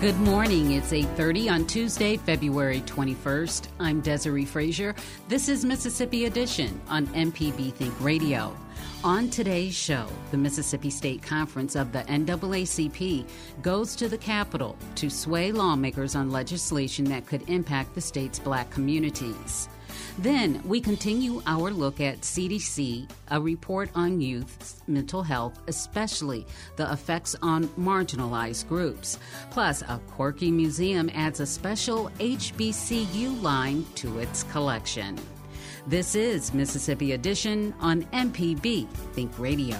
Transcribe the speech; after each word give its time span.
Good 0.00 0.20
morning. 0.20 0.70
It's 0.70 0.92
8:30 0.92 1.48
on 1.48 1.66
Tuesday, 1.66 2.18
February 2.18 2.82
21st. 2.82 3.66
I'm 3.80 4.00
Desare 4.00 4.46
Frazier. 4.46 4.94
This 5.26 5.48
is 5.48 5.64
Mississippi 5.64 6.26
Edition 6.26 6.80
on 6.88 7.08
MPB 7.08 7.72
Think 7.72 7.92
Radio. 8.00 8.56
On 9.02 9.28
today's 9.28 9.74
show, 9.74 10.06
the 10.30 10.36
Mississippi 10.36 10.88
State 10.88 11.20
Conference 11.20 11.74
of 11.74 11.90
the 11.90 12.04
NAACP 12.04 13.26
goes 13.60 13.96
to 13.96 14.08
the 14.08 14.18
Capitol 14.18 14.76
to 14.94 15.10
sway 15.10 15.50
lawmakers 15.50 16.14
on 16.14 16.30
legislation 16.30 17.04
that 17.06 17.26
could 17.26 17.42
impact 17.50 17.96
the 17.96 18.00
state's 18.00 18.38
black 18.38 18.70
communities. 18.70 19.68
Then 20.18 20.60
we 20.64 20.80
continue 20.80 21.40
our 21.46 21.70
look 21.70 22.00
at 22.00 22.22
CDC, 22.22 23.08
a 23.30 23.40
report 23.40 23.88
on 23.94 24.20
youth's 24.20 24.82
mental 24.88 25.22
health, 25.22 25.60
especially 25.68 26.44
the 26.74 26.90
effects 26.92 27.36
on 27.40 27.68
marginalized 27.78 28.68
groups. 28.68 29.20
Plus, 29.50 29.82
a 29.82 30.00
quirky 30.08 30.50
museum 30.50 31.08
adds 31.14 31.38
a 31.38 31.46
special 31.46 32.10
HBCU 32.18 33.40
line 33.42 33.86
to 33.94 34.18
its 34.18 34.42
collection. 34.42 35.16
This 35.86 36.16
is 36.16 36.52
Mississippi 36.52 37.12
Edition 37.12 37.72
on 37.78 38.02
MPB 38.12 38.88
Think 39.12 39.38
Radio. 39.38 39.78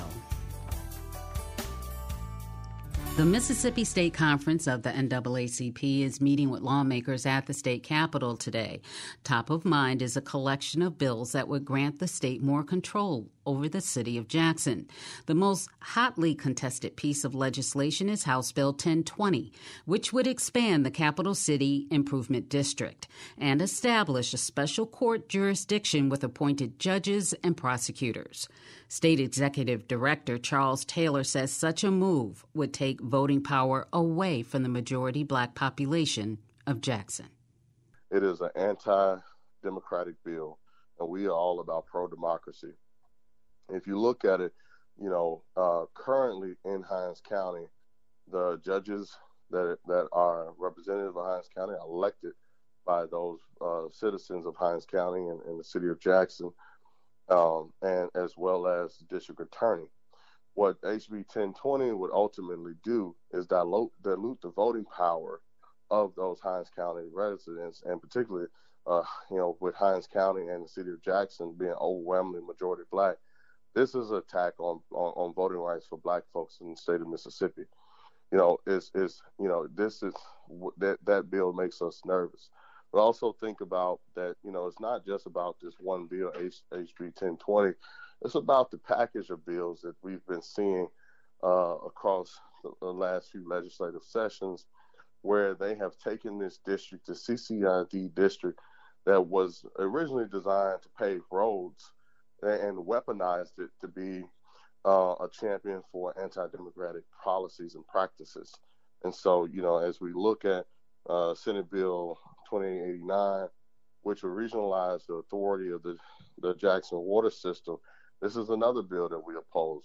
The 3.18 3.24
Mississippi 3.24 3.82
State 3.82 4.14
Conference 4.14 4.68
of 4.68 4.82
the 4.82 4.90
NAACP 4.90 6.02
is 6.02 6.20
meeting 6.20 6.50
with 6.50 6.62
lawmakers 6.62 7.26
at 7.26 7.46
the 7.46 7.52
state 7.52 7.82
capitol 7.82 8.36
today. 8.36 8.80
Top 9.24 9.50
of 9.50 9.64
mind 9.64 10.02
is 10.02 10.16
a 10.16 10.20
collection 10.20 10.82
of 10.82 10.98
bills 10.98 11.32
that 11.32 11.48
would 11.48 11.64
grant 11.64 11.98
the 11.98 12.06
state 12.06 12.44
more 12.44 12.62
control 12.62 13.26
over 13.48 13.66
the 13.66 13.80
city 13.80 14.18
of 14.18 14.28
Jackson. 14.28 14.86
The 15.24 15.34
most 15.34 15.70
hotly 15.80 16.34
contested 16.34 16.96
piece 16.96 17.24
of 17.24 17.34
legislation 17.34 18.10
is 18.10 18.24
House 18.24 18.52
Bill 18.52 18.72
1020, 18.72 19.50
which 19.86 20.12
would 20.12 20.26
expand 20.26 20.84
the 20.84 20.90
capital 20.90 21.34
city 21.34 21.88
improvement 21.90 22.50
district 22.50 23.08
and 23.38 23.62
establish 23.62 24.34
a 24.34 24.36
special 24.36 24.86
court 24.86 25.30
jurisdiction 25.30 26.10
with 26.10 26.22
appointed 26.22 26.78
judges 26.78 27.34
and 27.42 27.56
prosecutors. 27.56 28.48
State 28.88 29.18
Executive 29.18 29.88
Director 29.88 30.36
Charles 30.36 30.84
Taylor 30.84 31.24
says 31.24 31.50
such 31.50 31.82
a 31.82 31.90
move 31.90 32.44
would 32.52 32.74
take 32.74 33.00
voting 33.00 33.42
power 33.42 33.88
away 33.94 34.42
from 34.42 34.62
the 34.62 34.68
majority 34.68 35.24
black 35.24 35.54
population 35.54 36.36
of 36.66 36.82
Jackson. 36.82 37.28
It 38.10 38.22
is 38.22 38.42
an 38.42 38.50
anti 38.54 39.16
democratic 39.62 40.14
bill, 40.22 40.58
and 41.00 41.08
we 41.08 41.26
are 41.26 41.32
all 41.32 41.60
about 41.60 41.86
pro 41.86 42.08
democracy. 42.08 42.72
If 43.70 43.86
you 43.86 43.98
look 43.98 44.24
at 44.24 44.40
it, 44.40 44.52
you 45.00 45.10
know, 45.10 45.42
uh, 45.56 45.84
currently 45.94 46.54
in 46.64 46.82
Hinds 46.82 47.22
County, 47.28 47.66
the 48.30 48.60
judges 48.64 49.16
that 49.50 49.78
that 49.86 50.08
are 50.12 50.52
representative 50.58 51.16
of 51.16 51.24
Hinds 51.24 51.48
County 51.54 51.74
are 51.74 51.86
elected 51.86 52.32
by 52.86 53.04
those 53.06 53.38
uh, 53.60 53.84
citizens 53.92 54.46
of 54.46 54.56
Hinds 54.56 54.86
County 54.86 55.28
and, 55.28 55.40
and 55.42 55.60
the 55.60 55.64
city 55.64 55.88
of 55.88 56.00
Jackson, 56.00 56.50
um, 57.28 57.72
and 57.82 58.08
as 58.14 58.34
well 58.36 58.66
as 58.66 58.96
the 58.96 59.04
district 59.14 59.40
attorney. 59.40 59.90
What 60.54 60.80
HB 60.80 61.10
1020 61.10 61.92
would 61.92 62.10
ultimately 62.12 62.72
do 62.82 63.14
is 63.32 63.46
dilute, 63.46 63.92
dilute 64.02 64.40
the 64.40 64.50
voting 64.50 64.86
power 64.86 65.40
of 65.90 66.14
those 66.16 66.40
Hinds 66.40 66.70
County 66.74 67.04
residents, 67.12 67.82
and 67.86 68.00
particularly, 68.00 68.48
uh, 68.86 69.02
you 69.30 69.36
know, 69.36 69.56
with 69.60 69.74
Hinds 69.74 70.08
County 70.08 70.48
and 70.48 70.64
the 70.64 70.68
city 70.68 70.90
of 70.90 71.02
Jackson 71.02 71.54
being 71.56 71.74
overwhelmingly 71.80 72.40
majority 72.44 72.82
black, 72.90 73.16
this 73.78 73.94
is 73.94 74.10
an 74.10 74.16
attack 74.16 74.54
on, 74.58 74.80
on, 74.90 75.12
on 75.14 75.34
voting 75.34 75.58
rights 75.58 75.86
for 75.88 75.98
black 75.98 76.24
folks 76.32 76.58
in 76.60 76.70
the 76.70 76.76
state 76.76 77.00
of 77.00 77.06
Mississippi. 77.06 77.62
You 78.32 78.38
know, 78.38 78.58
is 78.66 78.90
is 78.94 79.22
you 79.40 79.48
know 79.48 79.68
this 79.74 80.02
is 80.02 80.14
that 80.78 80.98
that 81.06 81.30
bill 81.30 81.52
makes 81.52 81.80
us 81.80 82.02
nervous. 82.04 82.50
But 82.92 83.00
also 83.00 83.32
think 83.32 83.60
about 83.60 84.00
that. 84.16 84.34
You 84.42 84.50
know, 84.50 84.66
it's 84.66 84.80
not 84.80 85.06
just 85.06 85.26
about 85.26 85.56
this 85.62 85.74
one 85.78 86.06
bill, 86.06 86.32
H 86.38 86.62
HB 86.72 87.00
1020. 87.00 87.74
It's 88.22 88.34
about 88.34 88.70
the 88.70 88.78
package 88.78 89.30
of 89.30 89.46
bills 89.46 89.80
that 89.82 89.94
we've 90.02 90.26
been 90.26 90.42
seeing 90.42 90.88
uh, 91.44 91.76
across 91.86 92.40
the, 92.64 92.72
the 92.80 92.92
last 92.92 93.30
few 93.30 93.48
legislative 93.48 94.02
sessions, 94.02 94.66
where 95.22 95.54
they 95.54 95.76
have 95.76 95.96
taken 95.98 96.38
this 96.38 96.58
district, 96.66 97.06
the 97.06 97.12
CCID 97.12 98.14
district, 98.14 98.58
that 99.06 99.24
was 99.24 99.64
originally 99.78 100.26
designed 100.26 100.82
to 100.82 100.88
pave 100.98 101.22
roads 101.30 101.92
and 102.42 102.78
weaponized 102.78 103.58
it 103.58 103.70
to 103.80 103.88
be 103.88 104.24
uh, 104.84 105.14
a 105.20 105.28
champion 105.28 105.82
for 105.90 106.14
anti-democratic 106.20 107.02
policies 107.22 107.74
and 107.74 107.86
practices. 107.86 108.54
And 109.04 109.14
so, 109.14 109.44
you 109.44 109.62
know, 109.62 109.78
as 109.78 110.00
we 110.00 110.12
look 110.12 110.44
at 110.44 110.66
uh, 111.08 111.34
Senate 111.34 111.70
Bill 111.70 112.18
2889, 112.50 113.48
which 114.02 114.22
will 114.22 114.30
regionalize 114.30 115.06
the 115.06 115.14
authority 115.14 115.70
of 115.70 115.82
the, 115.82 115.96
the 116.40 116.54
Jackson 116.54 116.98
water 116.98 117.30
system, 117.30 117.76
this 118.20 118.36
is 118.36 118.48
another 118.50 118.82
bill 118.82 119.08
that 119.08 119.24
we 119.24 119.36
oppose. 119.36 119.84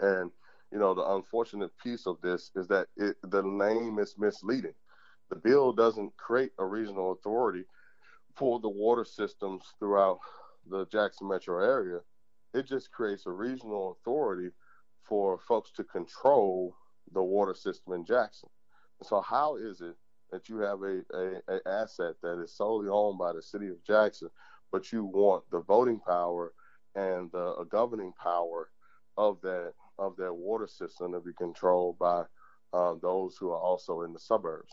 And, 0.00 0.30
you 0.70 0.78
know, 0.78 0.94
the 0.94 1.14
unfortunate 1.14 1.70
piece 1.82 2.06
of 2.06 2.20
this 2.22 2.50
is 2.56 2.68
that 2.68 2.88
it, 2.96 3.16
the 3.22 3.42
name 3.42 3.98
is 3.98 4.16
misleading. 4.18 4.74
The 5.30 5.36
bill 5.36 5.72
doesn't 5.72 6.16
create 6.16 6.52
a 6.58 6.64
regional 6.64 7.12
authority 7.12 7.64
for 8.36 8.60
the 8.60 8.68
water 8.68 9.04
systems 9.04 9.62
throughout 9.78 10.18
the 10.68 10.86
Jackson 10.86 11.28
metro 11.28 11.62
area, 11.62 12.00
it 12.54 12.66
just 12.66 12.90
creates 12.92 13.26
a 13.26 13.30
regional 13.30 13.96
authority 14.00 14.50
for 15.02 15.38
folks 15.38 15.70
to 15.72 15.84
control 15.84 16.74
the 17.12 17.22
water 17.22 17.54
system 17.54 17.94
in 17.94 18.04
Jackson. 18.04 18.48
So 19.02 19.20
how 19.20 19.56
is 19.56 19.80
it 19.80 19.96
that 20.30 20.48
you 20.48 20.58
have 20.58 20.82
a, 20.82 21.02
a, 21.14 21.56
a, 21.56 21.68
asset 21.68 22.14
that 22.22 22.40
is 22.42 22.56
solely 22.56 22.88
owned 22.88 23.18
by 23.18 23.32
the 23.32 23.42
city 23.42 23.68
of 23.68 23.84
Jackson, 23.84 24.30
but 24.70 24.92
you 24.92 25.04
want 25.04 25.44
the 25.50 25.60
voting 25.60 26.00
power 26.00 26.52
and 26.94 27.30
the 27.32 27.54
a 27.56 27.64
governing 27.64 28.12
power 28.22 28.70
of 29.16 29.40
that 29.42 29.72
of 29.98 30.16
that 30.16 30.32
water 30.32 30.66
system 30.66 31.12
to 31.12 31.20
be 31.20 31.32
controlled 31.34 31.98
by 31.98 32.24
uh, 32.72 32.94
those 33.02 33.36
who 33.36 33.50
are 33.50 33.60
also 33.60 34.02
in 34.02 34.12
the 34.12 34.18
suburbs? 34.18 34.72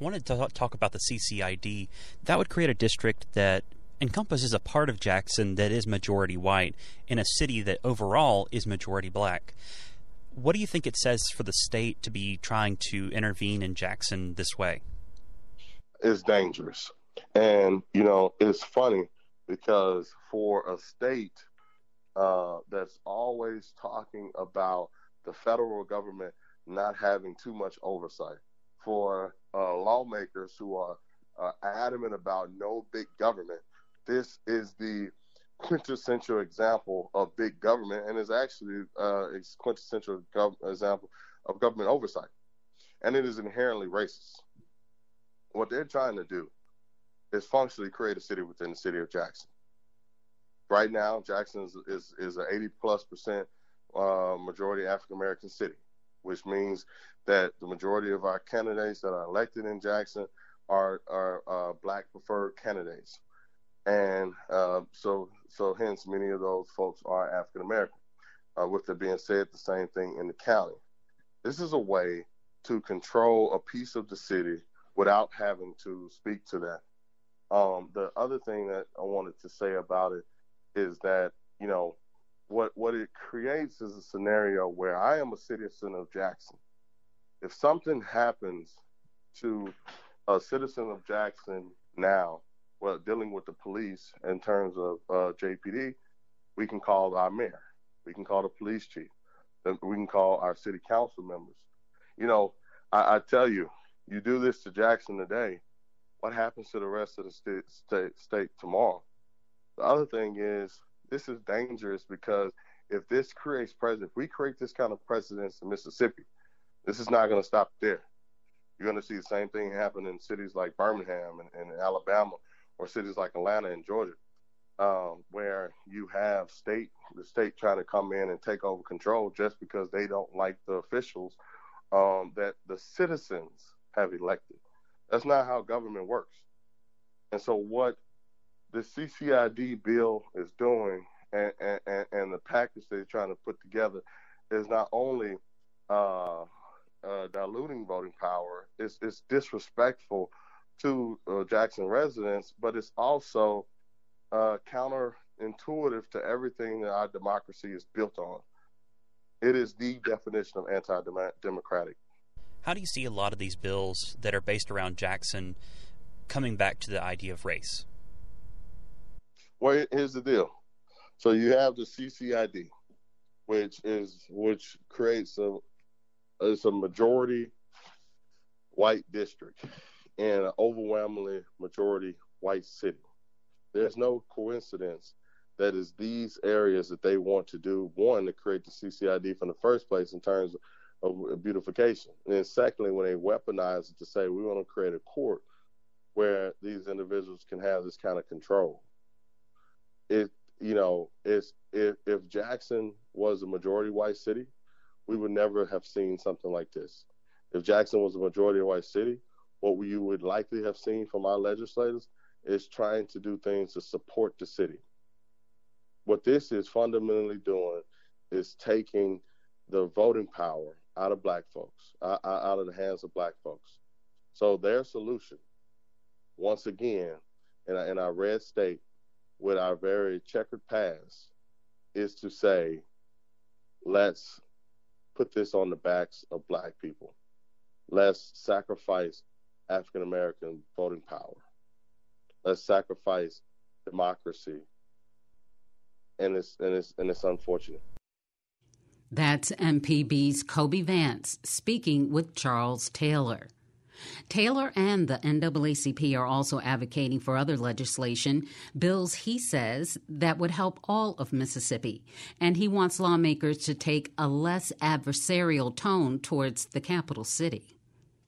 I 0.00 0.04
wanted 0.04 0.24
to 0.26 0.48
talk 0.54 0.74
about 0.74 0.92
the 0.92 0.98
CCID. 0.98 1.88
That 2.24 2.38
would 2.38 2.48
create 2.48 2.70
a 2.70 2.74
district 2.74 3.26
that 3.32 3.64
encompasses 4.02 4.52
a 4.52 4.58
part 4.58 4.90
of 4.90 4.98
Jackson 4.98 5.54
that 5.54 5.70
is 5.70 5.86
majority 5.86 6.36
white 6.36 6.74
in 7.06 7.20
a 7.20 7.24
city 7.24 7.62
that 7.62 7.78
overall 7.84 8.48
is 8.50 8.66
majority 8.66 9.08
black. 9.08 9.54
What 10.34 10.54
do 10.54 10.60
you 10.60 10.66
think 10.66 10.88
it 10.88 10.96
says 10.96 11.22
for 11.36 11.44
the 11.44 11.52
state 11.52 12.02
to 12.02 12.10
be 12.10 12.36
trying 12.38 12.78
to 12.90 13.10
intervene 13.12 13.62
in 13.62 13.76
Jackson 13.76 14.34
this 14.34 14.58
way? 14.58 14.80
It's 16.02 16.22
dangerous. 16.22 16.90
And, 17.36 17.84
you 17.94 18.02
know, 18.02 18.34
it's 18.40 18.64
funny 18.64 19.04
because 19.46 20.10
for 20.32 20.68
a 20.68 20.78
state 20.78 21.38
uh, 22.16 22.58
that's 22.72 22.98
always 23.04 23.72
talking 23.80 24.32
about 24.36 24.88
the 25.24 25.32
federal 25.32 25.84
government 25.84 26.34
not 26.66 26.96
having 26.96 27.36
too 27.40 27.54
much 27.54 27.78
oversight, 27.84 28.38
for 28.84 29.36
uh, 29.54 29.76
lawmakers 29.76 30.54
who 30.58 30.74
are 30.76 30.96
uh, 31.40 31.52
adamant 31.62 32.14
about 32.14 32.48
no 32.58 32.84
big 32.92 33.06
government, 33.20 33.60
this 34.06 34.38
is 34.46 34.74
the 34.78 35.10
quintessential 35.58 36.40
example 36.40 37.10
of 37.14 37.34
big 37.36 37.58
government 37.60 38.08
and 38.08 38.18
is 38.18 38.30
actually 38.30 38.82
uh, 39.00 39.28
a 39.28 39.40
quintessential 39.58 40.22
gov- 40.34 40.56
example 40.64 41.08
of 41.46 41.60
government 41.60 41.88
oversight. 41.88 42.28
And 43.02 43.16
it 43.16 43.24
is 43.24 43.38
inherently 43.38 43.86
racist. 43.86 44.40
What 45.52 45.70
they're 45.70 45.84
trying 45.84 46.16
to 46.16 46.24
do 46.24 46.50
is 47.32 47.46
functionally 47.46 47.90
create 47.90 48.16
a 48.16 48.20
city 48.20 48.42
within 48.42 48.70
the 48.70 48.76
city 48.76 48.98
of 48.98 49.10
Jackson. 49.10 49.48
Right 50.68 50.90
now, 50.90 51.22
Jackson 51.26 51.64
is, 51.64 51.76
is, 51.86 52.14
is 52.18 52.36
an 52.36 52.46
80 52.50 52.68
plus 52.80 53.04
percent 53.04 53.46
uh, 53.94 54.36
majority 54.40 54.86
African 54.86 55.16
American 55.16 55.48
city, 55.48 55.74
which 56.22 56.44
means 56.46 56.86
that 57.26 57.52
the 57.60 57.66
majority 57.66 58.10
of 58.10 58.24
our 58.24 58.38
candidates 58.38 59.00
that 59.00 59.12
are 59.12 59.24
elected 59.24 59.66
in 59.66 59.80
Jackson 59.80 60.26
are, 60.68 61.02
are 61.10 61.42
uh, 61.46 61.72
black 61.82 62.04
preferred 62.10 62.52
candidates 62.62 63.20
and 63.86 64.32
uh, 64.50 64.80
so 64.92 65.28
so 65.48 65.74
hence 65.74 66.06
many 66.06 66.28
of 66.28 66.40
those 66.40 66.68
folks 66.76 67.02
are 67.04 67.30
African 67.30 67.62
American. 67.62 67.98
Uh, 68.60 68.68
with 68.68 68.84
that 68.86 68.98
being 68.98 69.18
said, 69.18 69.48
the 69.50 69.58
same 69.58 69.88
thing 69.88 70.16
in 70.20 70.26
the 70.26 70.34
county. 70.34 70.74
This 71.42 71.58
is 71.58 71.72
a 71.72 71.78
way 71.78 72.24
to 72.64 72.80
control 72.82 73.52
a 73.54 73.58
piece 73.58 73.96
of 73.96 74.08
the 74.08 74.16
city 74.16 74.58
without 74.94 75.30
having 75.36 75.74
to 75.82 76.10
speak 76.12 76.44
to 76.46 76.58
that. 76.60 76.80
Um, 77.50 77.90
the 77.94 78.10
other 78.16 78.38
thing 78.38 78.68
that 78.68 78.86
I 78.98 79.02
wanted 79.02 79.38
to 79.40 79.48
say 79.48 79.74
about 79.74 80.12
it 80.12 80.24
is 80.74 80.98
that 81.00 81.32
you 81.60 81.66
know 81.66 81.96
what 82.48 82.72
what 82.74 82.94
it 82.94 83.08
creates 83.14 83.80
is 83.80 83.96
a 83.96 84.02
scenario 84.02 84.68
where 84.68 85.00
I 85.00 85.18
am 85.18 85.32
a 85.32 85.36
citizen 85.36 85.94
of 85.94 86.12
Jackson. 86.12 86.58
If 87.40 87.52
something 87.52 88.00
happens 88.02 88.76
to 89.40 89.72
a 90.28 90.38
citizen 90.40 90.90
of 90.90 91.04
Jackson 91.06 91.72
now, 91.96 92.42
well, 92.82 92.98
dealing 92.98 93.30
with 93.30 93.46
the 93.46 93.52
police 93.52 94.12
in 94.28 94.40
terms 94.40 94.74
of 94.76 94.98
uh, 95.08 95.32
JPD, 95.40 95.94
we 96.56 96.66
can 96.66 96.80
call 96.80 97.16
our 97.16 97.30
mayor, 97.30 97.62
we 98.04 98.12
can 98.12 98.24
call 98.24 98.42
the 98.42 98.48
police 98.48 98.88
chief, 98.88 99.06
we 99.64 99.94
can 99.94 100.08
call 100.08 100.38
our 100.38 100.56
city 100.56 100.80
council 100.90 101.22
members. 101.22 101.54
You 102.18 102.26
know, 102.26 102.54
I, 102.90 103.16
I 103.16 103.20
tell 103.20 103.48
you, 103.48 103.70
you 104.08 104.20
do 104.20 104.40
this 104.40 104.64
to 104.64 104.72
Jackson 104.72 105.16
today, 105.16 105.60
what 106.18 106.34
happens 106.34 106.72
to 106.72 106.80
the 106.80 106.86
rest 106.86 107.20
of 107.20 107.24
the 107.24 107.30
state, 107.30 107.62
state, 107.68 108.18
state 108.18 108.48
tomorrow? 108.58 109.00
The 109.78 109.84
other 109.84 110.04
thing 110.04 110.36
is, 110.40 110.80
this 111.08 111.28
is 111.28 111.38
dangerous 111.46 112.04
because 112.10 112.50
if 112.90 113.08
this 113.08 113.32
creates 113.32 113.72
precedent, 113.72 114.10
if 114.10 114.16
we 114.16 114.26
create 114.26 114.58
this 114.58 114.72
kind 114.72 114.92
of 114.92 115.04
precedence 115.06 115.60
in 115.62 115.68
Mississippi, 115.68 116.24
this 116.84 116.98
is 116.98 117.10
not 117.10 117.28
going 117.28 117.40
to 117.40 117.46
stop 117.46 117.70
there. 117.80 118.02
You're 118.76 118.90
going 118.90 119.00
to 119.00 119.06
see 119.06 119.16
the 119.16 119.22
same 119.22 119.48
thing 119.50 119.70
happen 119.70 120.06
in 120.06 120.18
cities 120.18 120.56
like 120.56 120.76
Birmingham 120.76 121.38
and, 121.38 121.70
and 121.70 121.80
Alabama, 121.80 122.32
or 122.82 122.88
cities 122.88 123.16
like 123.16 123.30
Atlanta 123.36 123.70
and 123.70 123.86
Georgia, 123.86 124.12
um, 124.80 125.22
where 125.30 125.70
you 125.86 126.08
have 126.12 126.50
state 126.50 126.90
the 127.14 127.24
state 127.24 127.56
trying 127.56 127.78
to 127.78 127.84
come 127.84 128.12
in 128.12 128.30
and 128.30 128.42
take 128.42 128.64
over 128.64 128.82
control 128.82 129.30
just 129.30 129.60
because 129.60 129.88
they 129.90 130.08
don't 130.08 130.34
like 130.34 130.56
the 130.66 130.74
officials 130.74 131.36
um, 131.92 132.32
that 132.34 132.54
the 132.66 132.76
citizens 132.76 133.52
have 133.92 134.12
elected. 134.12 134.56
That's 135.10 135.24
not 135.24 135.46
how 135.46 135.62
government 135.62 136.08
works. 136.08 136.36
And 137.30 137.40
so, 137.40 137.54
what 137.54 137.96
the 138.72 138.80
CCID 138.80 139.84
bill 139.84 140.24
is 140.34 140.50
doing 140.58 141.04
and, 141.32 141.52
and, 141.60 142.06
and 142.10 142.32
the 142.32 142.38
package 142.38 142.84
they're 142.90 143.04
trying 143.04 143.28
to 143.28 143.38
put 143.44 143.60
together 143.60 144.00
is 144.50 144.66
not 144.68 144.88
only 144.90 145.36
uh, 145.88 146.42
uh, 147.06 147.26
diluting 147.32 147.86
voting 147.86 148.12
power, 148.20 148.66
it's, 148.78 148.98
it's 149.02 149.22
disrespectful 149.28 150.30
to 150.82 151.18
uh, 151.30 151.44
Jackson 151.44 151.84
residents, 151.84 152.52
but 152.60 152.76
it's 152.76 152.92
also 152.96 153.66
uh, 154.32 154.58
counterintuitive 154.70 156.08
to 156.10 156.24
everything 156.24 156.82
that 156.82 156.90
our 156.90 157.08
democracy 157.08 157.68
is 157.68 157.86
built 157.94 158.18
on. 158.18 158.40
It 159.40 159.56
is 159.56 159.74
the 159.74 160.00
definition 160.04 160.58
of 160.58 160.66
anti 160.72 161.00
democratic. 161.42 161.96
How 162.62 162.74
do 162.74 162.80
you 162.80 162.86
see 162.86 163.04
a 163.04 163.10
lot 163.10 163.32
of 163.32 163.38
these 163.38 163.56
bills 163.56 164.16
that 164.20 164.34
are 164.34 164.40
based 164.40 164.70
around 164.70 164.96
Jackson 164.96 165.56
coming 166.28 166.56
back 166.56 166.78
to 166.80 166.90
the 166.90 167.02
idea 167.02 167.32
of 167.32 167.44
race? 167.44 167.84
Well, 169.58 169.84
here's 169.90 170.12
the 170.12 170.22
deal. 170.22 170.50
So 171.18 171.32
you 171.32 171.52
have 171.52 171.76
the 171.76 171.82
CCID, 171.82 172.68
which 173.46 173.80
is 173.84 174.26
which 174.28 174.76
creates 174.88 175.38
a 175.38 175.58
it's 176.40 176.64
a 176.64 176.70
majority 176.70 177.48
white 178.72 179.04
district 179.12 179.64
in 180.18 180.44
an 180.44 180.52
overwhelmingly 180.58 181.40
majority 181.58 182.16
white 182.40 182.64
city. 182.64 182.98
There's 183.72 183.96
no 183.96 184.24
coincidence 184.28 185.14
that 185.58 185.74
is 185.74 185.94
these 185.98 186.38
areas 186.44 186.88
that 186.88 187.02
they 187.02 187.16
want 187.16 187.46
to 187.48 187.58
do 187.58 187.90
one 187.94 188.26
to 188.26 188.32
create 188.32 188.64
the 188.64 188.70
CCID 188.70 189.38
from 189.38 189.48
the 189.48 189.54
first 189.54 189.88
place 189.88 190.12
in 190.12 190.20
terms 190.20 190.54
of 191.02 191.42
beautification, 191.42 192.12
and 192.26 192.34
then 192.34 192.44
secondly, 192.44 192.92
when 192.92 193.06
they 193.06 193.14
weaponize 193.14 193.90
it 193.90 193.98
to 193.98 194.06
say 194.06 194.28
we 194.28 194.42
want 194.42 194.58
to 194.58 194.64
create 194.64 194.94
a 194.94 195.00
court 195.00 195.42
where 196.14 196.52
these 196.62 196.86
individuals 196.86 197.44
can 197.48 197.58
have 197.58 197.82
this 197.82 197.96
kind 197.96 198.18
of 198.18 198.28
control. 198.28 198.82
It 200.08 200.30
you 200.60 200.74
know, 200.74 201.10
it's 201.24 201.52
if 201.72 201.96
if 202.06 202.28
Jackson 202.28 202.94
was 203.14 203.42
a 203.42 203.46
majority 203.46 203.90
white 203.90 204.16
city, 204.16 204.46
we 205.08 205.16
would 205.16 205.32
never 205.32 205.66
have 205.66 205.84
seen 205.84 206.18
something 206.18 206.52
like 206.52 206.70
this. 206.72 207.04
If 207.52 207.64
Jackson 207.64 208.00
was 208.00 208.14
a 208.14 208.20
majority 208.20 208.60
white 208.60 208.84
city, 208.84 209.18
what 209.62 209.76
we 209.76 209.96
would 209.96 210.24
likely 210.24 210.62
have 210.64 210.76
seen 210.76 211.06
from 211.06 211.24
our 211.24 211.38
legislators 211.38 212.08
is 212.44 212.66
trying 212.66 213.06
to 213.06 213.20
do 213.20 213.38
things 213.38 213.72
to 213.72 213.80
support 213.80 214.34
the 214.38 214.44
city. 214.44 214.80
What 216.04 216.24
this 216.24 216.50
is 216.50 216.66
fundamentally 216.66 217.38
doing 217.38 217.82
is 218.32 218.56
taking 218.58 219.20
the 219.68 219.86
voting 219.86 220.26
power 220.26 220.76
out 220.96 221.12
of 221.12 221.22
black 221.22 221.44
folks, 221.54 221.92
uh, 222.02 222.18
uh, 222.24 222.40
out 222.42 222.58
of 222.58 222.66
the 222.66 222.72
hands 222.72 223.04
of 223.04 223.14
black 223.14 223.34
folks. 223.44 223.78
So 224.32 224.56
their 224.56 224.82
solution, 224.82 225.38
once 226.36 226.66
again, 226.66 227.14
in, 227.68 227.76
in 227.76 227.98
our 228.00 228.12
red 228.12 228.42
state, 228.42 228.80
with 229.38 229.58
our 229.58 229.76
very 229.76 230.20
checkered 230.26 230.66
past, 230.68 231.28
is 231.94 232.16
to 232.16 232.28
say, 232.30 232.80
let's 233.84 234.40
put 235.14 235.32
this 235.32 235.54
on 235.54 235.70
the 235.70 235.76
backs 235.76 236.24
of 236.32 236.46
black 236.48 236.72
people. 236.80 237.14
Let's 237.88 238.32
sacrifice 238.34 239.22
African 239.72 240.02
American 240.02 240.60
voting 240.76 241.02
power. 241.08 241.36
Let's 242.44 242.62
sacrifice 242.62 243.40
democracy. 243.84 244.60
And 246.18 246.36
it's 246.36 246.56
and 246.60 246.74
it's 246.74 246.92
and 246.98 247.10
it's 247.10 247.24
unfortunate. 247.24 247.82
That's 249.10 249.52
MPB's 249.52 250.42
Kobee 250.42 250.84
Vance 250.84 251.38
speaking 251.42 252.10
with 252.10 252.34
Charles 252.34 252.90
Taylor. 252.90 253.48
Taylor 254.28 254.72
and 254.74 255.06
the 255.06 255.18
NAACP 255.18 256.18
are 256.18 256.26
also 256.26 256.60
advocating 256.60 257.20
for 257.20 257.36
other 257.36 257.56
legislation, 257.56 258.48
bills 258.76 259.14
he 259.14 259.38
says 259.38 259.98
that 260.08 260.38
would 260.38 260.50
help 260.50 260.80
all 260.88 261.14
of 261.18 261.32
Mississippi. 261.32 262.02
And 262.40 262.56
he 262.56 262.68
wants 262.68 262.98
lawmakers 262.98 263.58
to 263.58 263.74
take 263.74 264.12
a 264.18 264.26
less 264.26 264.72
adversarial 264.80 265.76
tone 265.76 266.18
towards 266.18 266.66
the 266.66 266.80
capital 266.80 267.24
city. 267.24 267.76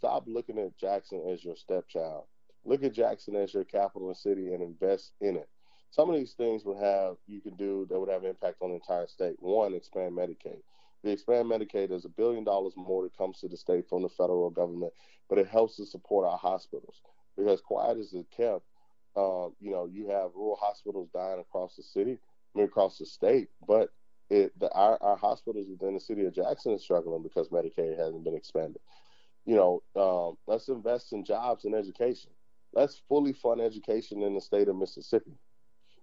Stop 0.04 0.24
looking 0.26 0.58
at 0.58 0.76
Jackson 0.76 1.22
as 1.32 1.42
your 1.42 1.56
stepchild. 1.56 2.24
Look 2.66 2.84
at 2.84 2.92
Jackson 2.92 3.36
as 3.36 3.54
your 3.54 3.64
capital 3.64 4.08
and 4.08 4.16
city 4.18 4.52
and 4.52 4.62
invest 4.62 5.12
in 5.22 5.34
it. 5.34 5.48
Some 5.92 6.10
of 6.10 6.14
these 6.14 6.34
things 6.34 6.62
would 6.66 6.76
have 6.76 7.16
you 7.26 7.40
can 7.40 7.56
do 7.56 7.86
that 7.88 7.98
would 7.98 8.10
have 8.10 8.22
impact 8.22 8.58
on 8.60 8.68
the 8.68 8.74
entire 8.74 9.06
state. 9.06 9.36
One, 9.38 9.72
expand 9.72 10.12
Medicaid. 10.12 10.60
The 11.04 11.10
expand 11.10 11.50
Medicaid 11.50 11.90
is 11.90 12.04
a 12.04 12.10
billion 12.10 12.44
dollars 12.44 12.74
more 12.76 13.02
that 13.04 13.16
comes 13.16 13.40
to 13.40 13.48
the 13.48 13.56
state 13.56 13.88
from 13.88 14.02
the 14.02 14.10
federal 14.10 14.50
government, 14.50 14.92
but 15.30 15.38
it 15.38 15.48
helps 15.48 15.76
to 15.76 15.86
support 15.86 16.26
our 16.26 16.36
hospitals 16.36 17.00
because 17.34 17.62
quiet 17.62 17.96
as 17.96 18.12
it 18.12 18.26
kept, 18.30 18.66
uh, 19.16 19.48
you 19.58 19.70
know, 19.70 19.88
you 19.90 20.10
have 20.10 20.32
rural 20.34 20.58
hospitals 20.60 21.08
dying 21.14 21.40
across 21.40 21.76
the 21.76 21.82
city, 21.82 22.18
I 22.54 22.58
mean, 22.58 22.66
across 22.66 22.98
the 22.98 23.06
state, 23.06 23.48
but 23.66 23.88
it, 24.28 24.52
the, 24.60 24.70
our, 24.72 25.02
our 25.02 25.16
hospitals 25.16 25.66
within 25.70 25.94
the 25.94 26.00
city 26.00 26.26
of 26.26 26.34
Jackson 26.34 26.72
is 26.72 26.82
struggling 26.82 27.22
because 27.22 27.48
Medicaid 27.48 27.98
hasn't 27.98 28.24
been 28.24 28.36
expanded. 28.36 28.82
You 29.44 29.56
know, 29.56 29.82
um, 29.96 30.36
let's 30.46 30.68
invest 30.68 31.12
in 31.12 31.24
jobs 31.24 31.64
and 31.64 31.74
education. 31.74 32.30
Let's 32.72 33.00
fully 33.08 33.32
fund 33.32 33.60
education 33.60 34.22
in 34.22 34.34
the 34.34 34.40
state 34.40 34.68
of 34.68 34.76
Mississippi. 34.76 35.32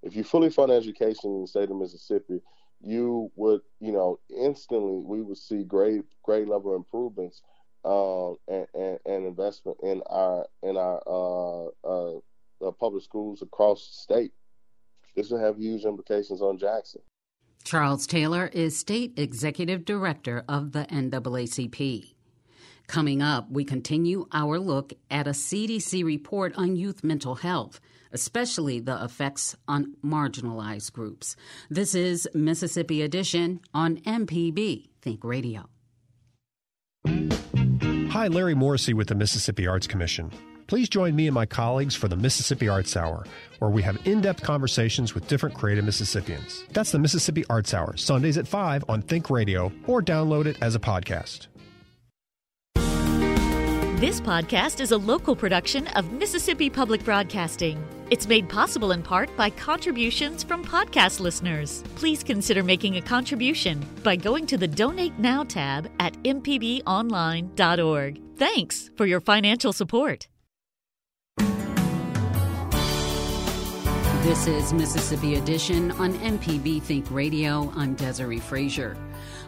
If 0.04 0.16
you 0.16 0.24
fully 0.24 0.50
fund 0.50 0.72
education 0.72 1.34
in 1.36 1.42
the 1.42 1.48
state 1.48 1.70
of 1.70 1.78
Mississippi, 1.78 2.42
you 2.84 3.32
would, 3.36 3.62
you 3.80 3.92
know, 3.92 4.20
instantly 4.36 5.02
we 5.04 5.22
would 5.22 5.38
see 5.38 5.64
great, 5.64 6.04
great 6.24 6.48
level 6.48 6.76
improvements 6.76 7.42
um, 7.86 8.38
and, 8.48 8.68
and, 8.74 9.00
and, 9.06 9.26
investment 9.26 9.78
in 9.84 10.02
our 10.08 10.46
in 10.62 10.78
our 10.78 11.02
uh, 11.08 11.66
uh, 11.84 12.18
uh, 12.68 12.72
public 12.80 13.04
schools 13.04 13.42
across 13.42 13.88
the 13.88 13.94
state. 13.94 14.32
This 15.16 15.30
will 15.30 15.40
have 15.40 15.58
huge 15.58 15.84
implications 15.84 16.42
on 16.42 16.58
Jackson. 16.58 17.02
Charles 17.64 18.08
Taylor 18.08 18.50
is 18.54 18.78
state 18.78 19.14
executive 19.18 19.86
director 19.86 20.44
of 20.48 20.72
the 20.72 20.86
NAACP. 20.86 22.14
Coming 22.88 23.22
up, 23.22 23.50
we 23.52 23.64
continue 23.64 24.28
our 24.32 24.60
look 24.60 24.94
at 25.10 25.28
a 25.28 25.32
CDC 25.32 26.04
report 26.04 26.54
on 26.56 26.76
youth 26.76 27.04
mental 27.04 27.36
health 27.36 27.80
especially 28.14 28.80
the 28.80 29.04
effects 29.04 29.56
on 29.68 29.96
marginalized 30.04 30.94
groups. 30.94 31.36
This 31.70 31.96
is 31.96 32.28
Mississippi 32.34 33.02
Edition 33.02 33.62
on 33.74 33.98
MPB 33.98 34.90
Think 35.02 35.24
Radio. 35.24 35.70
Hi, 37.08 38.28
Larry 38.28 38.56
Morrissey 38.56 38.94
with 38.94 39.08
the 39.08 39.16
Mississippi 39.16 39.68
Arts 39.68 39.88
Commission. 39.88 40.32
Please 40.68 40.88
join 40.88 41.16
me 41.16 41.28
and 41.28 41.34
my 41.34 41.46
colleagues 41.46 41.96
for 41.96 42.08
the 42.08 42.16
Mississippi 42.16 42.70
Arts 42.70 42.96
Hour, 42.96 43.26
where 43.60 43.72
we 43.72 43.82
have 43.82 43.98
in 44.06 44.22
depth 44.22 44.42
conversations 44.42 45.14
with 45.14 45.28
different 45.28 45.56
creative 45.56 45.84
Mississippians. 45.84 46.64
That's 46.72 46.92
the 46.92 47.00
Mississippi 47.00 47.44
Arts 47.50 47.74
Hour, 47.74 47.98
Sundays 47.98 48.38
at 48.38 48.48
5 48.48 48.86
on 48.88 49.02
Think 49.02 49.30
Radio, 49.30 49.72
or 49.88 50.02
download 50.02 50.46
it 50.46 50.58
as 50.62 50.76
a 50.76 50.80
podcast. 50.80 51.48
This 54.02 54.20
podcast 54.20 54.82
is 54.82 54.92
a 54.94 54.98
local 54.98 55.36
production 55.36 55.86
of 55.90 56.12
Mississippi 56.12 56.72
Public 56.72 57.06
Broadcasting. 57.06 57.78
It's 58.10 58.28
made 58.28 58.50
possible 58.50 58.94
in 58.94 59.04
part 59.04 59.30
by 59.38 59.52
contributions 59.52 60.42
from 60.42 60.66
podcast 60.66 61.20
listeners. 61.20 61.84
Please 61.98 62.24
consider 62.24 62.64
making 62.64 62.98
a 62.98 63.02
contribution 63.02 63.80
by 64.02 64.16
going 64.16 64.48
to 64.48 64.58
the 64.58 64.68
Donate 64.68 65.20
Now 65.20 65.44
tab 65.44 65.88
at 66.00 66.14
mpbonline.org. 66.24 68.22
Thanks 68.38 68.90
for 68.98 69.06
your 69.06 69.22
financial 69.22 69.72
support. 69.72 70.28
This 74.24 74.48
is 74.48 74.74
Mississippi 74.74 75.36
Edition 75.36 75.92
on 75.92 76.14
MPB 76.16 76.82
Think 76.82 77.06
Radio. 77.12 77.72
I'm 77.76 77.96
Desare 77.96 78.42
Frazier. 78.42 78.98